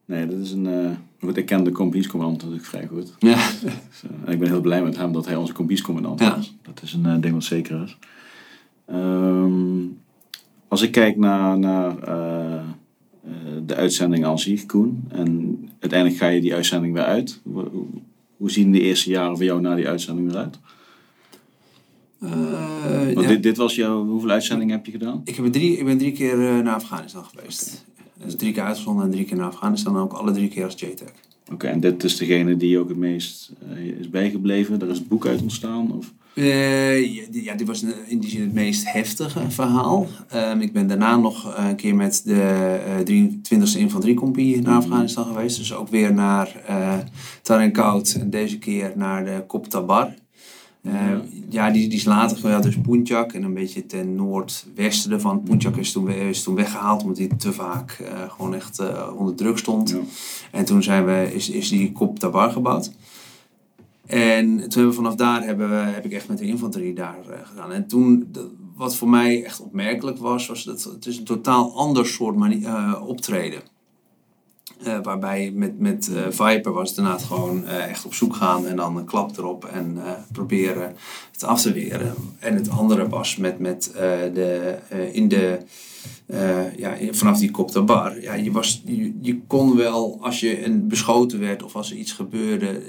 [0.06, 0.68] Nee, dat is een...
[0.68, 3.16] eh, goed, ik ken de compagniescommandant natuurlijk vrij goed.
[3.20, 3.36] Ja.
[3.36, 3.72] Dus,
[4.04, 6.36] eh, en ik ben heel blij met hem dat hij onze compagniescommandant Ja.
[6.38, 6.56] is.
[6.62, 7.98] Dat is een eh, ding wat zeker is.
[8.86, 9.82] Ehm,
[10.68, 11.96] als ik kijk naar, naar
[13.66, 15.04] de uitzending aan zich, Koen.
[15.10, 17.40] En uiteindelijk ga je die uitzending weer uit.
[17.44, 17.88] Hoe, hoe-
[18.38, 20.60] hoe zien de eerste jaren voor jou na die uitzending eruit?
[22.22, 23.28] Eh, Want ja.
[23.28, 24.06] dit, dit was jouw...
[24.06, 25.22] Hoeveel uitzendingen heb je gedaan?
[25.24, 27.86] Ik, heb er drie, ik ben drie keer eh, naar Afghanistan geweest.
[28.24, 29.96] Dus drie keer uitgezonden en drie keer naar Afghanistan.
[29.96, 31.14] En ook alle drie keer als JTAC.
[31.52, 34.80] Oké, en dit is degene die ook het meest eh, is bijgebleven?
[34.80, 35.92] Daar is het boek uit ontstaan?
[35.98, 36.14] Of?
[36.34, 36.92] Ja,
[37.32, 40.08] die- ja, was in die zin het meest heftige verhaal.
[40.30, 42.42] Ehm, ik ben daarna nog een keer met de
[42.86, 45.58] eh 23e Infanteriecompagnie naar Afghanistan geweest.
[45.58, 46.98] Dus ook weer naar uh,
[47.42, 50.14] Tarenkoud en deze keer naar de Kop Tabar.
[50.94, 51.18] Eh,
[51.50, 55.44] ja, die, die is later geweest, dus Punjak en een beetje ten noordwesten ervan.
[55.44, 59.36] Punjak is toen, is toen weggehaald omdat hij te vaak eh, gewoon echt eh, onder
[59.36, 59.90] druk stond.
[59.90, 59.98] Ja.
[60.52, 62.92] En toen zijn we, is, is die Kop Tabar gebouwd.
[64.06, 67.18] En toen hebben we vanaf daar hebben we, heb ik echt met de infanterie daar
[67.44, 67.72] gedaan.
[67.72, 71.74] En toen, de- wat voor mij echt opmerkelijk was, was dat het is een totaal
[71.76, 73.62] ander soort mani- eh, optreden.
[74.84, 78.68] Eh, waarbij met, met eh, Viper was het inderdaad gewoon eh, echt op zoek gaan
[78.68, 79.98] en dan een klap erop en
[80.32, 80.96] proberen
[81.32, 82.14] het af te weren.
[82.40, 83.92] En het andere was met, met
[84.34, 84.78] de,
[85.12, 85.60] in de,
[86.78, 88.22] ja, vanaf die kop de bar.
[88.22, 91.98] Ja, je, was, je, je kon wel, als je een beschoten werd of als er
[91.98, 92.82] iets gebeurde,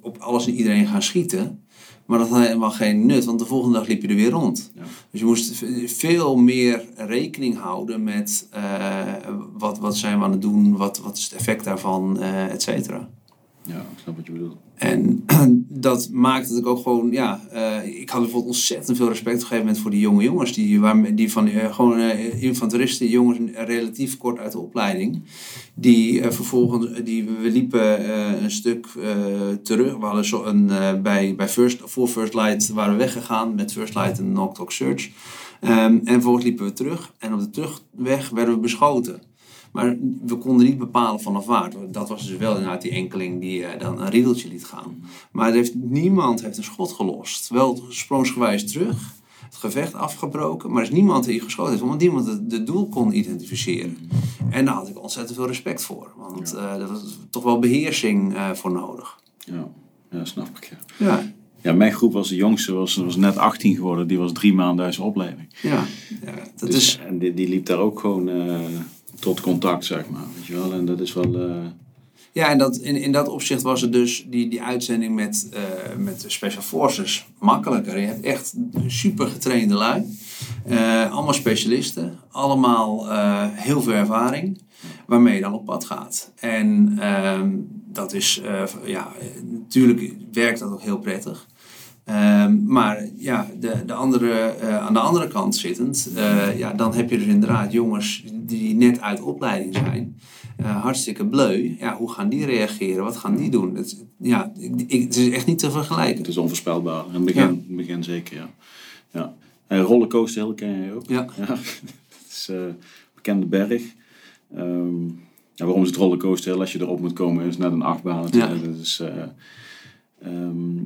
[0.00, 1.63] op alles en iedereen gaan schieten.
[2.06, 4.72] Maar dat had helemaal geen nut, want de volgende dag liep je er weer rond.
[4.74, 4.82] Ja.
[5.10, 9.02] Dus je moest veel meer rekening houden met eh,
[9.52, 12.62] wat, wat zijn we aan het doen, wat, wat is het effect daarvan, eh et
[12.62, 13.08] cetera.
[13.66, 14.56] Ja, ik snap wat je bedoelt.
[14.74, 15.24] En
[15.68, 19.40] dat maakt dat ik ook gewoon, ja, eh, ik had bijvoorbeeld ontzettend veel respect op
[19.40, 20.52] een gegeven moment voor die jonge jongens.
[20.52, 25.22] Die, waar, die van eh, gewoon eh, infanteristen, jongens relatief kort uit de opleiding.
[25.74, 28.10] Die vervolgens, die, we liepen
[28.42, 28.86] een stuk
[29.62, 29.96] terug.
[29.96, 30.66] We hadden zo een,
[31.02, 35.10] bij, bij first, voor First Light waren we weggegaan met First Light en Knock Search.
[35.60, 39.22] Ehm, en vervolgens liepen we terug en op de terugweg werden we beschoten.
[39.74, 39.96] Maar
[40.26, 41.70] we konden niet bepalen vanaf waar.
[41.90, 45.04] Dat was dus wel inderdaad die enkeling die eh, dan een riedeltje liet gaan.
[45.32, 47.48] Maar er heeft, niemand heeft een schot gelost.
[47.48, 49.12] Wel sprongsgewijs terug,
[49.44, 53.16] het gevecht afgebroken, maar er is niemand die geschoten heeft, omdat niemand het doel kon
[53.16, 53.98] identificeren.
[54.50, 58.34] En daar had ik ontzettend veel respect voor, want eh daar was toch wel beheersing
[58.34, 59.18] eh, voor nodig.
[59.38, 59.68] Ja,
[60.10, 60.76] ja snap ik.
[60.98, 61.06] Ja.
[61.06, 64.06] Ja, ja, mijn groep was de jongste, was, was net 18 geworden.
[64.06, 65.48] Die was drie maanden uit zijn opleiding.
[65.62, 65.84] ja,
[66.24, 66.98] ja dat Dus- is.
[67.06, 68.60] En die, die liep daar ook gewoon eh,
[69.24, 70.24] tot contact, zeg maar.
[70.34, 70.72] Weet je wel?
[70.72, 71.34] En dat is wel...
[71.34, 71.56] eh,
[72.32, 75.60] Ja, en dat, in, in dat opzicht was het dus die, die uitzending met, eh,
[75.98, 77.98] met Special Forces makkelijker.
[77.98, 78.54] Je hebt echt
[78.86, 80.18] super getrainde lui.
[80.66, 82.18] Eh, allemaal specialisten.
[82.30, 83.06] Allemaal
[83.52, 84.62] heel veel ervaring.
[85.06, 86.32] Waarmee je dan op pad gaat.
[86.40, 87.50] En ehm,
[87.92, 88.40] dat is,
[88.84, 89.12] ja,
[89.42, 91.46] natuurlijk werkt dat ook heel prettig.
[92.04, 96.94] Ehm, maar ja, de, de andere, eh, aan de andere kant zittend, eh, ja, dan
[96.94, 100.16] heb je dus inderdaad jongens die net uit opleiding zijn.
[100.56, 101.74] Eh, hartstikke bleu.
[101.78, 103.04] Ja, hoe gaan die reageren?
[103.04, 103.74] Wat gaan die doen?
[103.76, 106.18] Het, ja, ik, ik- het is echt niet te vergelijken.
[106.18, 107.04] het is onvoorspelbaar.
[107.08, 107.48] In het begin, Ja.
[107.48, 108.48] in het begin zeker, ja.
[109.10, 109.34] ja.
[109.66, 111.06] En rollercoaster hill ken jij ook?
[111.08, 111.26] Ja.
[111.46, 111.46] ja.
[111.46, 112.76] Het is een
[113.14, 113.82] bekende berg.
[114.56, 115.04] Ehm,
[115.54, 116.60] ja, waarom is het rollercoaster hill?
[116.60, 118.26] Als je erop moet komen is het net een achtbaan.
[118.30, 118.50] Ja.
[118.98, 119.22] Eh,
[120.22, 120.76] ehm,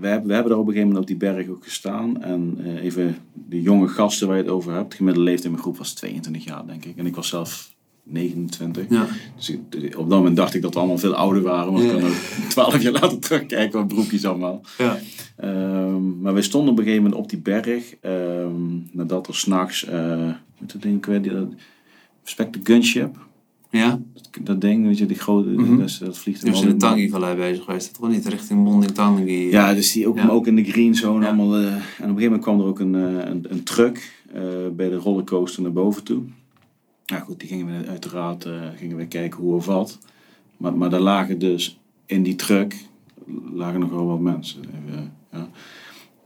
[0.00, 2.22] we, hebben, we hebben daar op een gegeven moment op die berg ook gestaan.
[2.22, 3.16] En eh, even
[3.48, 4.90] de jonge gasten waar je het over hebt.
[4.90, 6.96] De gemiddelde leeftijd in mijn groep was 22 jaar, denk ik.
[6.96, 8.84] En ik was zelf 29.
[8.88, 9.50] Ja, Dus
[9.96, 11.72] op dat moment dacht ik dat we allemaal veel ouder waren.
[11.72, 11.90] Want Ja.
[11.92, 12.14] ik kan ook
[12.50, 14.60] 12 jaar later terugkijken wat broekjes allemaal.
[14.78, 14.98] ja,
[15.36, 17.94] Ehm, maar wij stonden op een gegeven moment op die berg.
[18.00, 18.52] ehm,
[18.92, 21.48] nadat er s'nachts, eh hoe heet dat ding, ik weet dat,
[22.22, 23.16] Spectre Gunship.
[23.70, 24.00] Ja.
[24.12, 25.76] Dat, dat ding, weet je, die grote, Mhm.
[25.78, 27.94] dat, is- dat vliegt was in de Tangi-vallei bezig geweest.
[27.94, 29.50] Toch niet richting Bonding Tangi.
[29.50, 30.28] Ja, dus die ook, Ja.
[30.28, 31.56] ook in de green zone allemaal.
[31.56, 34.42] eh, en op een gegeven moment kwam er ook een, eh, een, een truck eh,
[34.76, 36.22] bij de rollercoaster naar boven toe.
[37.04, 39.98] Ja goed, die gingen we uiteraard eh, gingen we kijken hoe of wat.
[40.56, 42.76] Maar, maar daar lagen dus in die truck
[43.52, 44.60] lagen nog wel wat mensen.
[44.60, 45.48] Even, ja.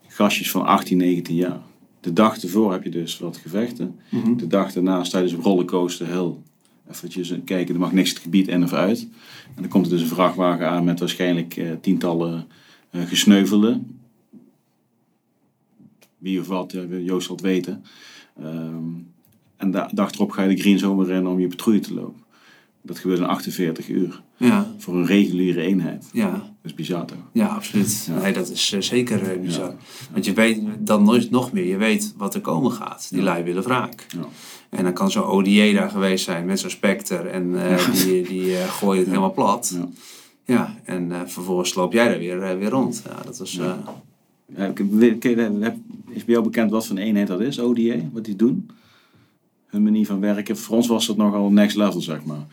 [0.08, 1.60] Gastjes van 18, 19 jaar.
[2.00, 3.96] De dag ervoor heb je dus wat gevechten.
[4.10, 4.36] Mhm.
[4.36, 6.42] De dag daarna sta je dus op rollercoaster heel
[6.90, 9.08] eventjes kijken, er mag niks het gebied in of uit.
[9.54, 12.46] En dan komt er dus een vrachtwagen aan met waarschijnlijk eh, tientallen
[12.90, 14.00] eh, gesneuvelden.
[16.18, 17.84] Wie of wat, Joost zal het weten.
[18.40, 18.84] Ehm,
[19.56, 22.23] en de dag erop ga je de green zone rennen om je patrouille te lopen.
[22.86, 24.22] Dat gebeurt in 48 uur.
[24.36, 26.08] Ja, Voor een reguliere eenheid.
[26.12, 26.30] ja.
[26.30, 27.18] Dat is bizar toch?
[27.32, 28.08] Ja, absoluut.
[28.10, 28.20] Ja.
[28.20, 29.68] Nee, dat is eh, zeker eh, bizar.
[29.68, 29.76] Ja.
[30.12, 33.06] Want je weet dan nooit nog meer, je weet wat er komen gaat.
[33.10, 34.06] Die lui willen wraak.
[34.08, 34.24] Ja.
[34.70, 38.56] En dan kan zo'n ODA daar geweest zijn met zo'n Spectre en eh, die, die
[38.56, 39.76] gooien het helemaal plat.
[39.76, 39.88] Ja.
[40.46, 43.02] Ja, en vervolgens loop jij er weer, weer rond.
[43.06, 43.60] Ja, dat was...
[46.08, 47.96] Is bij jou bekend wat voor een eenheid dat is, ODA?
[48.12, 48.70] Wat die doen?
[49.74, 50.56] Hun manier van werken.
[50.56, 52.46] Voor ons was dat nogal next level, zeg maar.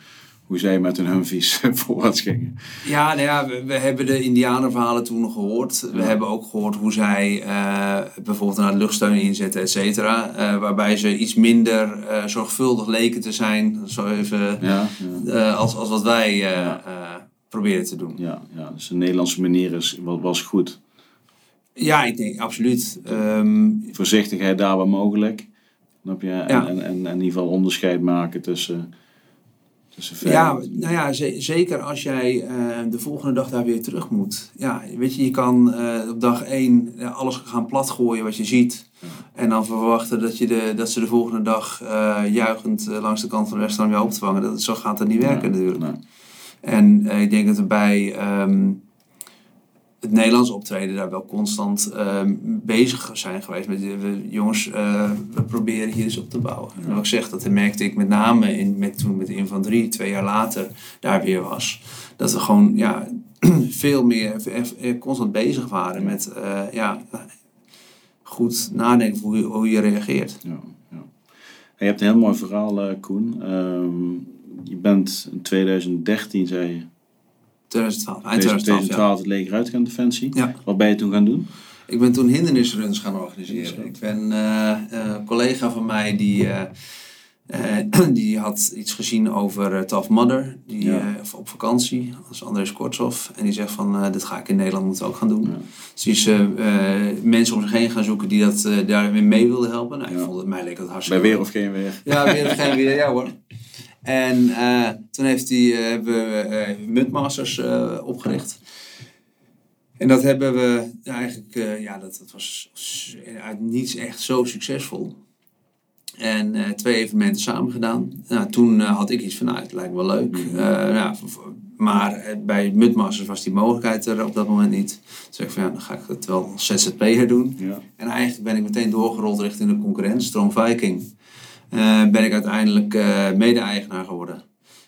[0.46, 2.58] Hoe zij met hun Humvees voorwaarts gingen.
[2.86, 5.80] Ja, nou ja, we, we hebben de Indianenverhalen toen gehoord.
[5.92, 10.34] We hebben ook gehoord hoe zij eh, bijvoorbeeld naar luchtsteun inzetten, et cetera.
[10.36, 14.88] eh, waarbij ze iets minder eh, zorgvuldig leken te zijn, zo even, Ja,
[15.24, 16.44] ja, als, als wat wij
[17.48, 18.14] proberen te doen.
[18.16, 18.70] ja, ja.
[18.74, 20.80] dus de Nederlandse manier is, was, was goed.
[21.74, 23.00] Ja, ik denk absoluut.
[23.04, 25.48] Ehm, Voorzichtigheid daar waar mogelijk.
[26.02, 26.30] Snap je?
[26.30, 26.66] En, Ja.
[26.68, 28.94] en, en, in ieder geval onderscheid maken tussen,
[29.88, 32.56] tussen Ja, nou ja, ze- zeker als jij eh,
[32.90, 34.50] de volgende dag daar weer terug moet.
[34.56, 38.44] Ja, weet je, je kan eh, op dag één eh, alles gaan platgooien wat je
[38.44, 38.90] ziet.
[39.34, 41.82] En dan verwachten dat, je de, dat ze de volgende dag
[42.30, 44.42] juichend langs de kant van de restaurant jou op te vangen.
[44.42, 45.78] Dat, zo gaat het niet werken Nee, natuurlijk.
[45.92, 46.00] nee.
[46.60, 48.70] En ik denk dat er bij ehm,
[50.02, 53.68] het Nederlands optreden daar wel constant ehm, bezig zijn geweest.
[53.68, 56.70] Met eh, we, jongens, eh, we proberen hier eens op te bouwen.
[56.82, 60.10] En wat ik zeg, dat merkte ik met name in, met, toen met de twee
[60.10, 61.82] jaar later daar weer was.
[62.16, 63.08] Dat we gewoon ja,
[63.84, 64.48] veel meer
[64.80, 66.32] eh, constant bezig waren met
[66.72, 67.02] ja,
[68.22, 70.38] goed nadenken hoe je, hoe je reageert.
[70.42, 70.58] Ja,
[70.90, 71.02] ja.
[71.78, 73.42] Je hebt een heel mooi verhaal, Koen.
[73.42, 74.12] Ehm,
[74.64, 76.82] je bent in 2013, zei je,
[77.72, 78.86] 2012, eind 2012, ja.
[78.86, 80.30] 2012 het leger uitgaan defensie.
[80.34, 80.54] Ja.
[80.64, 81.46] Wat ben je toen gaan doen?
[81.86, 83.86] Ik ben toen hindernisruns gaan organiseren.
[83.86, 86.48] Ik ben eh, eh, een collega van mij die,
[87.46, 87.76] eh,
[88.18, 90.56] die had iets gezien over uh, Tough Mudder.
[90.66, 91.16] Die, Ja.
[91.34, 93.32] op vakantie, is Andres Kortzoff.
[93.36, 95.42] En die zegt van, dit ga ik in Nederland moeten ook gaan doen.
[95.42, 95.56] Ja.
[95.94, 96.28] Dus die is
[97.22, 99.98] mensen om zich heen gaan zoeken die dat, daarmee mee wilden helpen.
[99.98, 101.40] Nou, ik vond het, mij leek dat Bij hartstikke weer leuk.
[101.40, 101.92] of geen weer?
[102.04, 103.28] Ja, weer of geen weer, ja hoor.
[104.02, 108.58] En eh, toen heeft hij, eh, hebben we Mudmasters eh, opgericht.
[109.96, 112.70] En dat hebben we eigenlijk, ja, dat, dat was
[113.42, 115.16] uit niets echt zo succesvol.
[116.18, 118.24] En twee evenementen samen gedaan.
[118.28, 120.30] Nou, toen had ik iets van, nou, het lijkt me wel leuk.
[120.30, 121.14] Mhm.
[121.14, 121.36] V-
[121.76, 125.00] maar bij Mudmasters was die mogelijkheid er op dat moment niet.
[125.02, 127.54] Toen zei ik van, ja, dan ga ik het wel als ZZP'er doen.
[127.58, 127.80] Ja.
[127.96, 131.14] En eigenlijk ben ik meteen doorgerold richting de concurrent, Strong Viking.
[131.72, 134.42] Eh, ben ik uiteindelijk eh, mede-eigenaar geworden.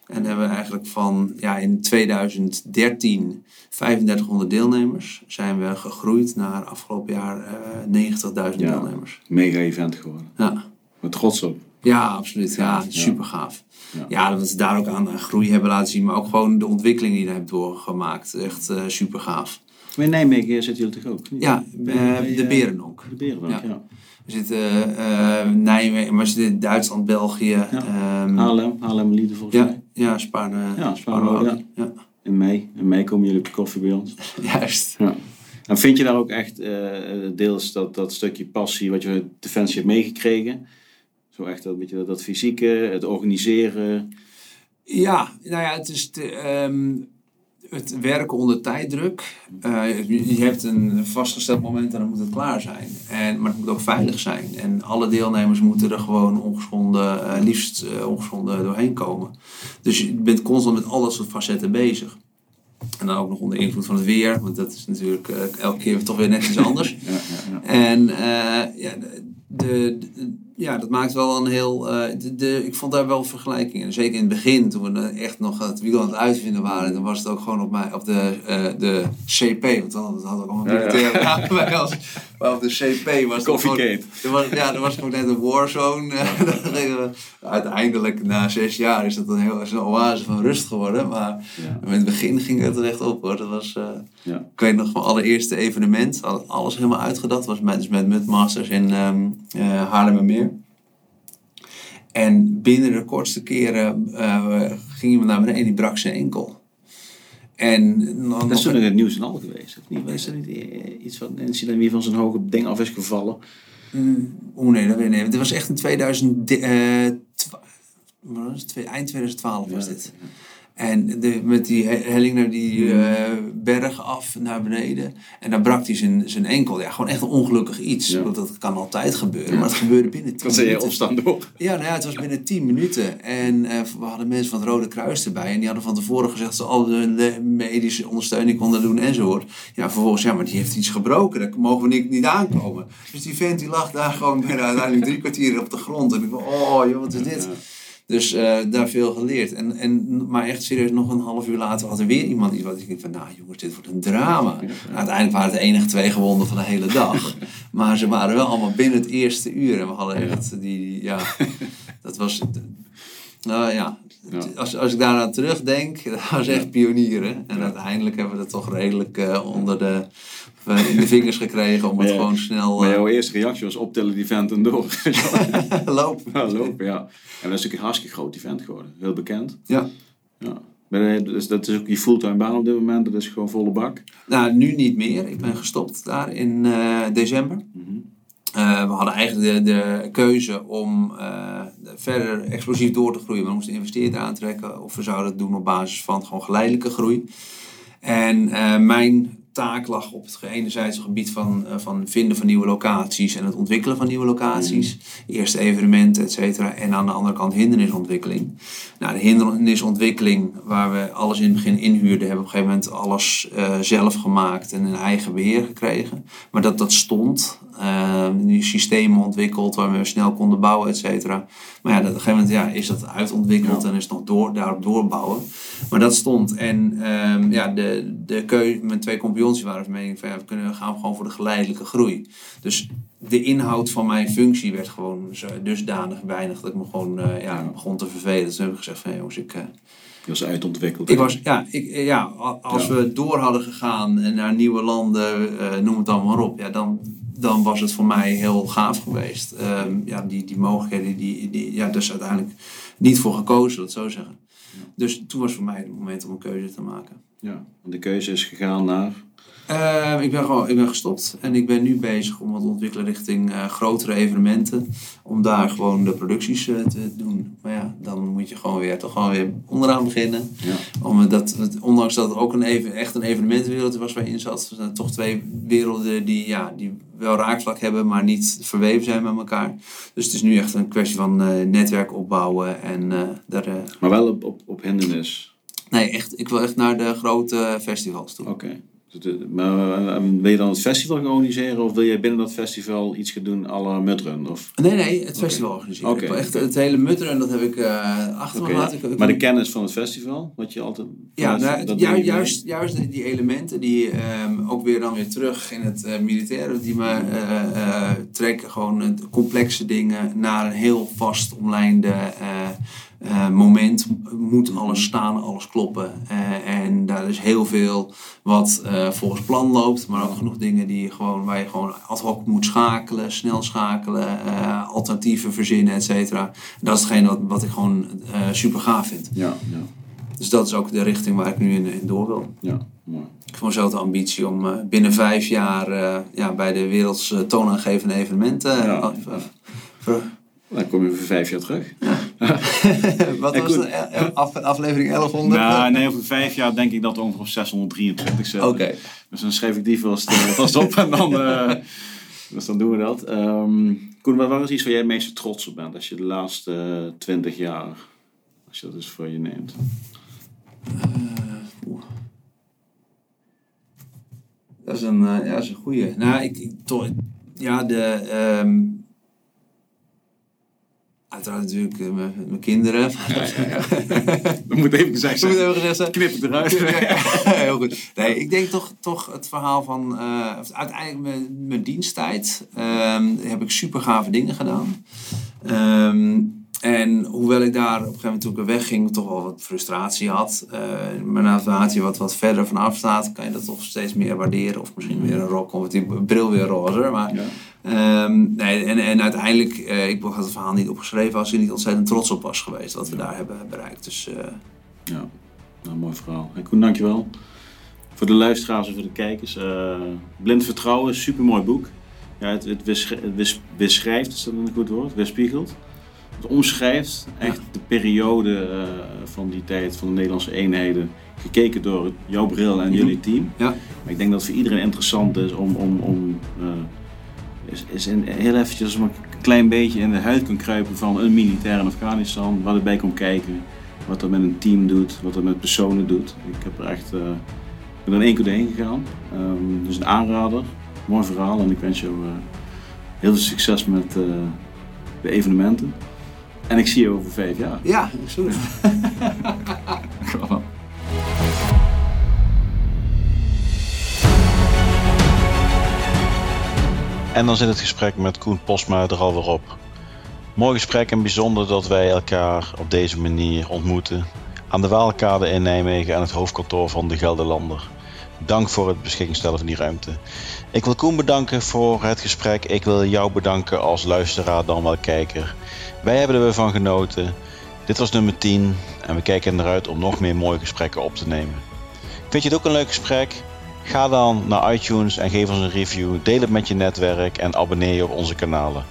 [0.07, 5.23] En hebben we eigenlijk van ja, in 2013 3500 deelnemers.
[5.27, 7.55] Zijn we gegroeid naar afgelopen jaar eh
[7.87, 8.71] 90.000 Ja.
[8.81, 9.21] deelnemers.
[9.29, 10.29] Mega event geworden.
[10.37, 10.65] Ja.
[11.01, 11.59] Met trots op.
[11.83, 12.55] ja, absoluut.
[12.55, 12.85] Ja, Ja.
[12.89, 13.65] super gaaf.
[13.93, 14.07] Ja.
[14.09, 14.31] Ja.
[14.31, 16.05] dat we ze daar ook aan aan groei hebben laten zien.
[16.05, 18.35] Maar ook gewoon de ontwikkeling die je hebt doorgemaakt.
[18.35, 19.61] Echt eh, super gaaf.
[19.97, 21.31] Maar in Nijmegen zitten jullie toch ook?
[21.31, 21.43] niet?
[21.43, 23.03] Ja, bij, de Berenhonk.
[23.19, 23.83] De Ja.
[24.27, 24.33] Ja.
[24.33, 27.49] We zitten eh Nijmegen, maar we zitten in Duitsland, België.
[27.49, 27.71] Ja.
[27.71, 29.83] ehm, Haarlem, Haarlem Lieden volgens Ja, mij.
[29.93, 30.75] ja Spaarne.
[30.77, 31.59] Ja, Spaarne ook.
[31.75, 31.93] ja.
[32.23, 32.71] In mei.
[32.77, 34.15] In mei komen jullie op de koffie bij ons.
[34.53, 34.95] Juist.
[34.99, 35.15] Ja.
[35.67, 36.73] En vind je daar ook echt eh,
[37.35, 40.67] deels dat, dat stukje passie wat je uit Defensie hebt meegekregen?
[41.29, 44.13] Zo echt dat, beetje dat, dat fysieke, het organiseren.
[44.85, 46.95] Ja, nou ja, het is ehm,
[47.71, 49.37] het werken onder tijddruk.
[49.61, 52.89] Eh, je je hebt een vastgesteld moment en dan moet het klaar zijn.
[53.09, 54.45] En, maar het moet ook veilig zijn.
[54.57, 59.31] En alle deelnemers moeten er gewoon ongeschonden, eh, liefst eh, ongeschonden doorheen komen.
[59.83, 62.17] Dus je bent constant met alle soort facetten bezig.
[62.99, 66.05] En dan ook nog onder invloed van het weer, want dat is natuurlijk elke keer
[66.05, 66.97] toch weer net iets anders.
[67.01, 67.19] Ja, ja,
[67.53, 67.63] ja.
[67.63, 68.07] En
[68.77, 71.89] ja, de, de, de- ja, dat maakt wel een heel.
[71.91, 73.93] eh, de, de, ik vond daar wel vergelijkingen.
[73.93, 77.03] Zeker in het begin, toen we echt nog het wiel aan het uitvinden waren, dan
[77.03, 79.63] was het ook gewoon op, mij, op de, eh, de CP.
[79.81, 80.79] Want dan hadden we ook allemaal Ja, ja.
[80.79, 81.97] militaire namen bij ons.
[82.39, 83.99] Maar op de CP was het Coffee gewoon.
[84.25, 86.15] Er was, ja, er was gewoon net een warzone.
[87.41, 91.09] Uiteindelijk, na zes jaar, is dat een heel is een oase van rust geworden.
[91.09, 91.87] Maar Ja.
[91.87, 93.37] in het begin ging het er echt op hoor.
[93.37, 93.73] Dat was.
[93.77, 93.85] eh,
[94.23, 94.37] Ja.
[94.37, 98.69] ik weet nog mijn allereerste evenement, had alles helemaal uitgedacht, was met, dus met Mudmasters
[98.69, 99.17] in ehm
[99.51, 100.44] eh, Haarlemmermeer.
[102.15, 106.61] En binnen de kortste keren eh ging iemand naar beneden en die brak zijn enkel.
[107.55, 107.99] En
[108.29, 110.09] dan Dat is toen in het nieuws en al geweest, of niet?
[110.09, 110.47] Is er niet
[111.03, 113.37] iets van een incident wie van zijn hoge ding af is gevallen?
[113.93, 115.31] Mm, Oeh nee, dat weet ik niet.
[115.31, 116.69] Dit was echt in 2000, eh,
[118.35, 118.85] het?
[118.87, 119.93] Eind 2012 was Ja.
[120.75, 125.15] En de, met die he- helling naar die eh, berg af naar beneden.
[125.41, 126.81] En dan brak hij zijn, zijn enkel.
[126.81, 128.09] Ja, gewoon echt een ongelukkig iets.
[128.09, 128.23] Ja.
[128.23, 129.55] Want dat kan altijd gebeuren.
[129.55, 130.89] Maar het gebeurde binnen 10 Dan zei je minuten.
[130.89, 131.51] opstaan door.
[131.57, 133.23] Ja, nou ja, het was binnen 10 minuten.
[133.23, 135.53] En eh, we hadden mensen van het Rode Kruis erbij.
[135.53, 139.45] En die hadden van tevoren gezegd dat ze al de medische ondersteuning konden doen enzovoort.
[139.75, 141.41] Ja, vervolgens, ja, maar die heeft iets gebroken.
[141.41, 142.87] Daar mogen we niet, niet aankomen.
[143.13, 146.13] Dus die vent die lag daar gewoon bijna uiteindelijk drie kwartier op de grond.
[146.13, 147.43] En ik dacht, oh joh, wat is dit?
[147.45, 147.51] Ja.
[148.07, 149.53] Dus eh, daar veel geleerd.
[149.53, 152.63] En, en, maar echt serieus, nog een half uur later had er weer iemand iets
[152.63, 154.61] wat ik denk van, nou jongens, dit wordt een drama.
[154.61, 157.37] Nou, uiteindelijk waren het de enige twee gewonden van de hele dag.
[157.73, 159.81] maar ze waren wel allemaal binnen het eerste uur.
[159.81, 161.19] En we hadden echt die, ja,
[162.03, 162.41] dat was,
[163.43, 163.99] nou ja,
[164.31, 164.47] Ja.
[164.57, 167.45] Als, als ik daaraan terugdenk, dat was echt pionieren.
[167.47, 170.05] En uiteindelijk hebben we het toch redelijk eh, onder de,
[170.67, 173.65] in de vingers gekregen om het Maar ja, gewoon snel Maar eh, jouw eerste reactie
[173.65, 174.85] was optillen die vent en door.
[175.85, 176.33] lopen.
[176.33, 176.99] ja, lopen, ja.
[176.99, 177.09] En dat
[177.43, 178.95] is natuurlijk een hartstikke groot event geworden.
[179.01, 179.59] Heel bekend.
[179.67, 179.89] Ja.
[180.39, 180.61] Ja.
[180.89, 183.05] Maar dat- dus dat is ook je fulltime baan op dit moment.
[183.05, 184.03] Dat is gewoon volle bak.
[184.27, 185.29] Nou, nu niet meer.
[185.29, 187.57] Ik ben gestopt daar in eh, december.
[187.73, 187.97] Mhm.
[188.55, 191.61] Eh, we hadden eigenlijk de, de keuze om eh,
[191.97, 193.45] verder explosief door te groeien.
[193.45, 197.25] We moesten investeerders aantrekken of we zouden het doen op basis van gewoon geleidelijke groei.
[198.01, 202.67] En eh, mijn taak lag op het enerzijds gebied van, eh, van vinden van nieuwe
[202.67, 204.99] locaties en het ontwikkelen van nieuwe locaties.
[205.27, 206.75] Eerste evenementen, et cetera.
[206.75, 208.59] En aan de andere kant hindernisontwikkeling.
[208.99, 212.69] Nou, de hindernisontwikkeling, waar we alles in het begin inhuurden, hebben we op een gegeven
[212.69, 216.27] moment alles eh, zelf gemaakt en in eigen beheer gekregen.
[216.51, 217.59] Maar dat dat stond,
[218.37, 221.47] die systemen ontwikkeld waarmee we snel konden bouwen, et cetera.
[221.83, 223.89] Maar ja, op een gegeven moment ja, is dat uitontwikkeld Ja.
[223.89, 225.43] en is het nog door, daarop doorbouwen.
[225.91, 226.55] Maar dat stond.
[226.55, 230.45] En ehm, ja, de, de keu, mijn twee compagnons waren van mening van ja, we
[230.45, 232.27] kunnen, gaan gewoon voor de geleidelijke groei.
[232.61, 235.29] Dus de inhoud van mijn functie werd gewoon
[235.63, 238.45] dusdanig weinig dat ik me gewoon eh, ja, begon te vervelen.
[238.45, 241.11] Dus toen heb ik gezegd van jongens, ik, eh, Die was uitontwikkeld.
[241.11, 242.23] ik was, ja, ik, ja,
[242.63, 242.95] als Ja.
[242.95, 245.49] we door hadden gegaan en naar nieuwe landen,
[245.85, 246.99] noem het dan maar op, ja, dan,
[247.39, 249.53] dan was het voor mij heel gaaf geweest.
[249.53, 252.51] Ehm, ja, die, die mogelijkheden, die, die, ja, dus uiteindelijk
[252.97, 254.39] niet voor gekozen, dat zo zeggen.
[254.95, 257.23] Dus toen was voor mij het moment om een keuze te maken.
[257.45, 257.65] Ja.
[257.85, 259.13] En de keuze is gegaan naar...
[259.67, 262.67] Eh, ik, ben gewoon, ik ben gestopt en ik ben nu bezig om wat te
[262.67, 264.89] ontwikkelen richting eh, grotere evenementen.
[265.23, 267.57] Om daar gewoon de producties eh, te doen.
[267.63, 270.51] Maar ja, dan moet je gewoon weer, toch gewoon weer onderaan beginnen.
[270.63, 270.77] Ja.
[271.03, 274.41] Om dat, ondanks dat het ook een even, echt een evenementenwereld was waar je in
[274.41, 279.05] zat, zijn het toch twee werelden die, ja, die wel raakvlak hebben, maar niet verweven
[279.05, 279.75] zijn met elkaar.
[280.15, 281.37] Dus het is nu echt een kwestie van
[281.71, 283.09] netwerk opbouwen en
[283.47, 283.67] daar.
[284.01, 285.54] Maar wel op, op, op hindernis.
[285.91, 288.49] Nee, echt, ik wil echt naar de grote festivals toe.
[288.49, 288.81] Oké.
[289.19, 291.85] Dus Maar eh, wil je dan het festival gaan organiseren?
[291.85, 294.49] Of wil je binnen dat festival iets gaan doen à la Mudrun?
[294.49, 294.71] Of...
[294.83, 296.11] Nee, nee, het festival organiseren.
[296.11, 298.69] Oké, Ik wil echt het hele mutteren, dat heb ik eh achter me
[299.03, 301.07] ik- Maar de kennis van het festival, wat je altijd...
[301.35, 305.73] Ja, nou, dat ju- juist, juist die- elementen die ehm, ook weer dan weer terug
[305.73, 310.73] in het eh, militaire, die me eh, eh, trekken gewoon eh, complexe dingen naar een
[310.73, 312.13] heel vast omlijnde
[313.25, 314.07] eh, moment.
[314.39, 316.13] Moet alles staan, alles kloppen.
[316.29, 318.13] Eh, en daar is heel veel
[318.43, 321.95] wat eh, volgens plan loopt, maar ook genoeg dingen die je gewoon, waar je gewoon
[322.07, 324.29] ad hoc moet schakelen, snel schakelen,
[324.89, 326.51] alternatieven verzinnen, et cetera.
[326.81, 328.07] Dat is hetgeen wat, wat ik gewoon
[328.53, 329.31] super gaaf vind.
[329.33, 329.79] Ja, ja,
[330.39, 332.55] Dus dat is ook de richting waar ik nu in, in door wil.
[332.61, 332.79] ja.
[333.05, 333.23] Mooi.
[333.23, 335.91] Ik heb gewoon zo de ambitie om binnen vijf jaar
[336.35, 338.77] ja, bij de werelds toonaangevende evenementen.
[338.87, 339.13] Ja.
[340.75, 341.93] Dan kom je over vijf jaar terug.
[343.41, 345.61] Wat was de eh, af, aflevering 1100?
[345.61, 348.69] Nou, nee, over vijf jaar denk ik dat we ongeveer op 623 zitten.
[348.69, 348.95] Oké.
[349.31, 351.75] Dus dan schrijf ik die vast, eh, vast op en dan, eh,
[352.49, 353.23] dus dan doen we dat.
[353.23, 356.23] Ehm Koen, wat is iets waar jij het meest trots op bent als je de
[356.23, 357.97] laatste twintig jaar,
[358.69, 359.75] als je dat eens voor je neemt?
[361.89, 362.03] Oeh.
[364.85, 366.15] Dat is een, eh, ja, dat is een goeie.
[366.17, 367.09] Nou, ik, ik toch,
[367.55, 368.03] ja, de.
[368.03, 368.83] ehm,
[371.35, 373.11] uiteraard natuurlijk eh, mijn mijn kinderen.
[374.69, 375.69] Dat moet even gezegd Dat moet zijn.
[375.71, 376.11] even gezegd zijn.
[376.11, 376.79] Knip het eruit.
[377.65, 378.13] Heel goed.
[378.15, 383.63] Nee, ik denk toch, toch het verhaal van eh, uiteindelijk mijn, mijn diensttijd ehm, heb
[383.63, 385.05] ik super gave dingen gedaan.
[385.67, 386.41] Ehm,
[386.85, 389.63] en hoewel ik daar op een gegeven moment toen ik er wegging toch wel wat
[389.63, 390.67] frustratie had.
[390.71, 390.81] eh
[391.25, 394.81] maar naarmate je wat, wat verder vanaf staat, kan je dat toch steeds meer waarderen.
[394.81, 397.09] Of misschien weer een rok, of die bril weer roze.
[397.13, 397.43] Maar Ja.
[397.83, 401.71] Ehm, nee, en, en uiteindelijk, eh, ik had het verhaal niet opgeschreven als ik niet
[401.71, 404.05] ontzettend trots op was geweest wat we daar hebben bereikt.
[404.05, 404.45] Dus eh,
[405.05, 405.25] Ja,
[405.83, 406.51] nou, mooi verhaal.
[406.55, 407.29] Hey, Koen, dankjewel.
[408.15, 409.57] Voor de luisteraars en voor de kijkers.
[409.57, 409.97] eh,
[410.37, 411.89] Blind Vertrouwen, super mooi boek.
[412.41, 415.15] Ja, het, het, weersch- het weers- weerschrijft, is dat een goed woord?
[415.15, 415.75] Weerspiegelt.
[416.45, 418.83] Het omschrijft echt de periode eh,
[419.25, 421.11] van die tijd van de Nederlandse eenheden.
[421.41, 422.97] Gekeken door jouw bril en Mhm.
[422.97, 423.53] jullie team.
[423.57, 423.75] Ja.
[424.03, 426.67] Maar ik denk dat het voor iedereen interessant is om, om, om eh,
[427.65, 431.21] is, is in, heel eventjes maar een klein beetje in de huid kan kruipen van
[431.21, 432.63] een militair in Afghanistan.
[432.63, 433.61] Wat erbij komt kijken.
[434.07, 435.19] Wat dat met een team doet.
[435.23, 436.35] Wat dat met personen doet.
[436.49, 439.03] Ik heb er echt, ik ben er in één keer doorheen gegaan.
[439.33, 440.63] Ehm, dus een aanrader.
[441.07, 441.61] Mooi verhaal.
[441.61, 442.15] En ik wens jou
[443.19, 444.13] heel veel succes met
[445.23, 445.95] de evenementen.
[446.67, 447.79] En ik zie je over vijf jaar.
[447.83, 448.55] ja, is goed.
[457.33, 459.77] En dan zit het gesprek met Koen Posma er alweer op.
[460.55, 464.25] Mooi gesprek en bijzonder dat wij elkaar op deze manier ontmoeten.
[464.69, 467.89] Aan de Waalkade in Nijmegen aan het hoofdkantoor van de Gelderlander.
[468.39, 470.11] Dank voor het beschikking stellen van die ruimte.
[470.75, 472.65] Ik wil Koen bedanken voor het gesprek.
[472.65, 475.55] Ik wil jou bedanken als luisteraar dan wel kijker.
[476.03, 477.35] Wij hebben er weer van genoten.
[477.85, 481.29] Dit was nummer 10 en we kijken eruit om nog meer mooie gesprekken op te
[481.29, 481.55] nemen.
[482.29, 483.43] Vind je het ook een leuk gesprek?
[483.83, 486.17] Ga dan naar iTunes en geef ons een review.
[486.23, 488.85] Deel het met je netwerk en abonneer je op onze kanalen.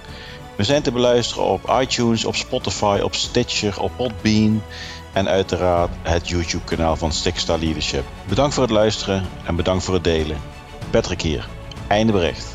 [0.56, 4.62] We zijn te beluisteren op iTunes, op Spotify, op Stitcher, op Podbean
[5.12, 8.04] en uiteraard het YouTube-kanaal van Stickstar Leadership.
[8.28, 10.36] Bedankt voor het luisteren en bedankt voor het delen.
[10.90, 11.48] Patrick hier.
[11.94, 12.53] Einde bericht.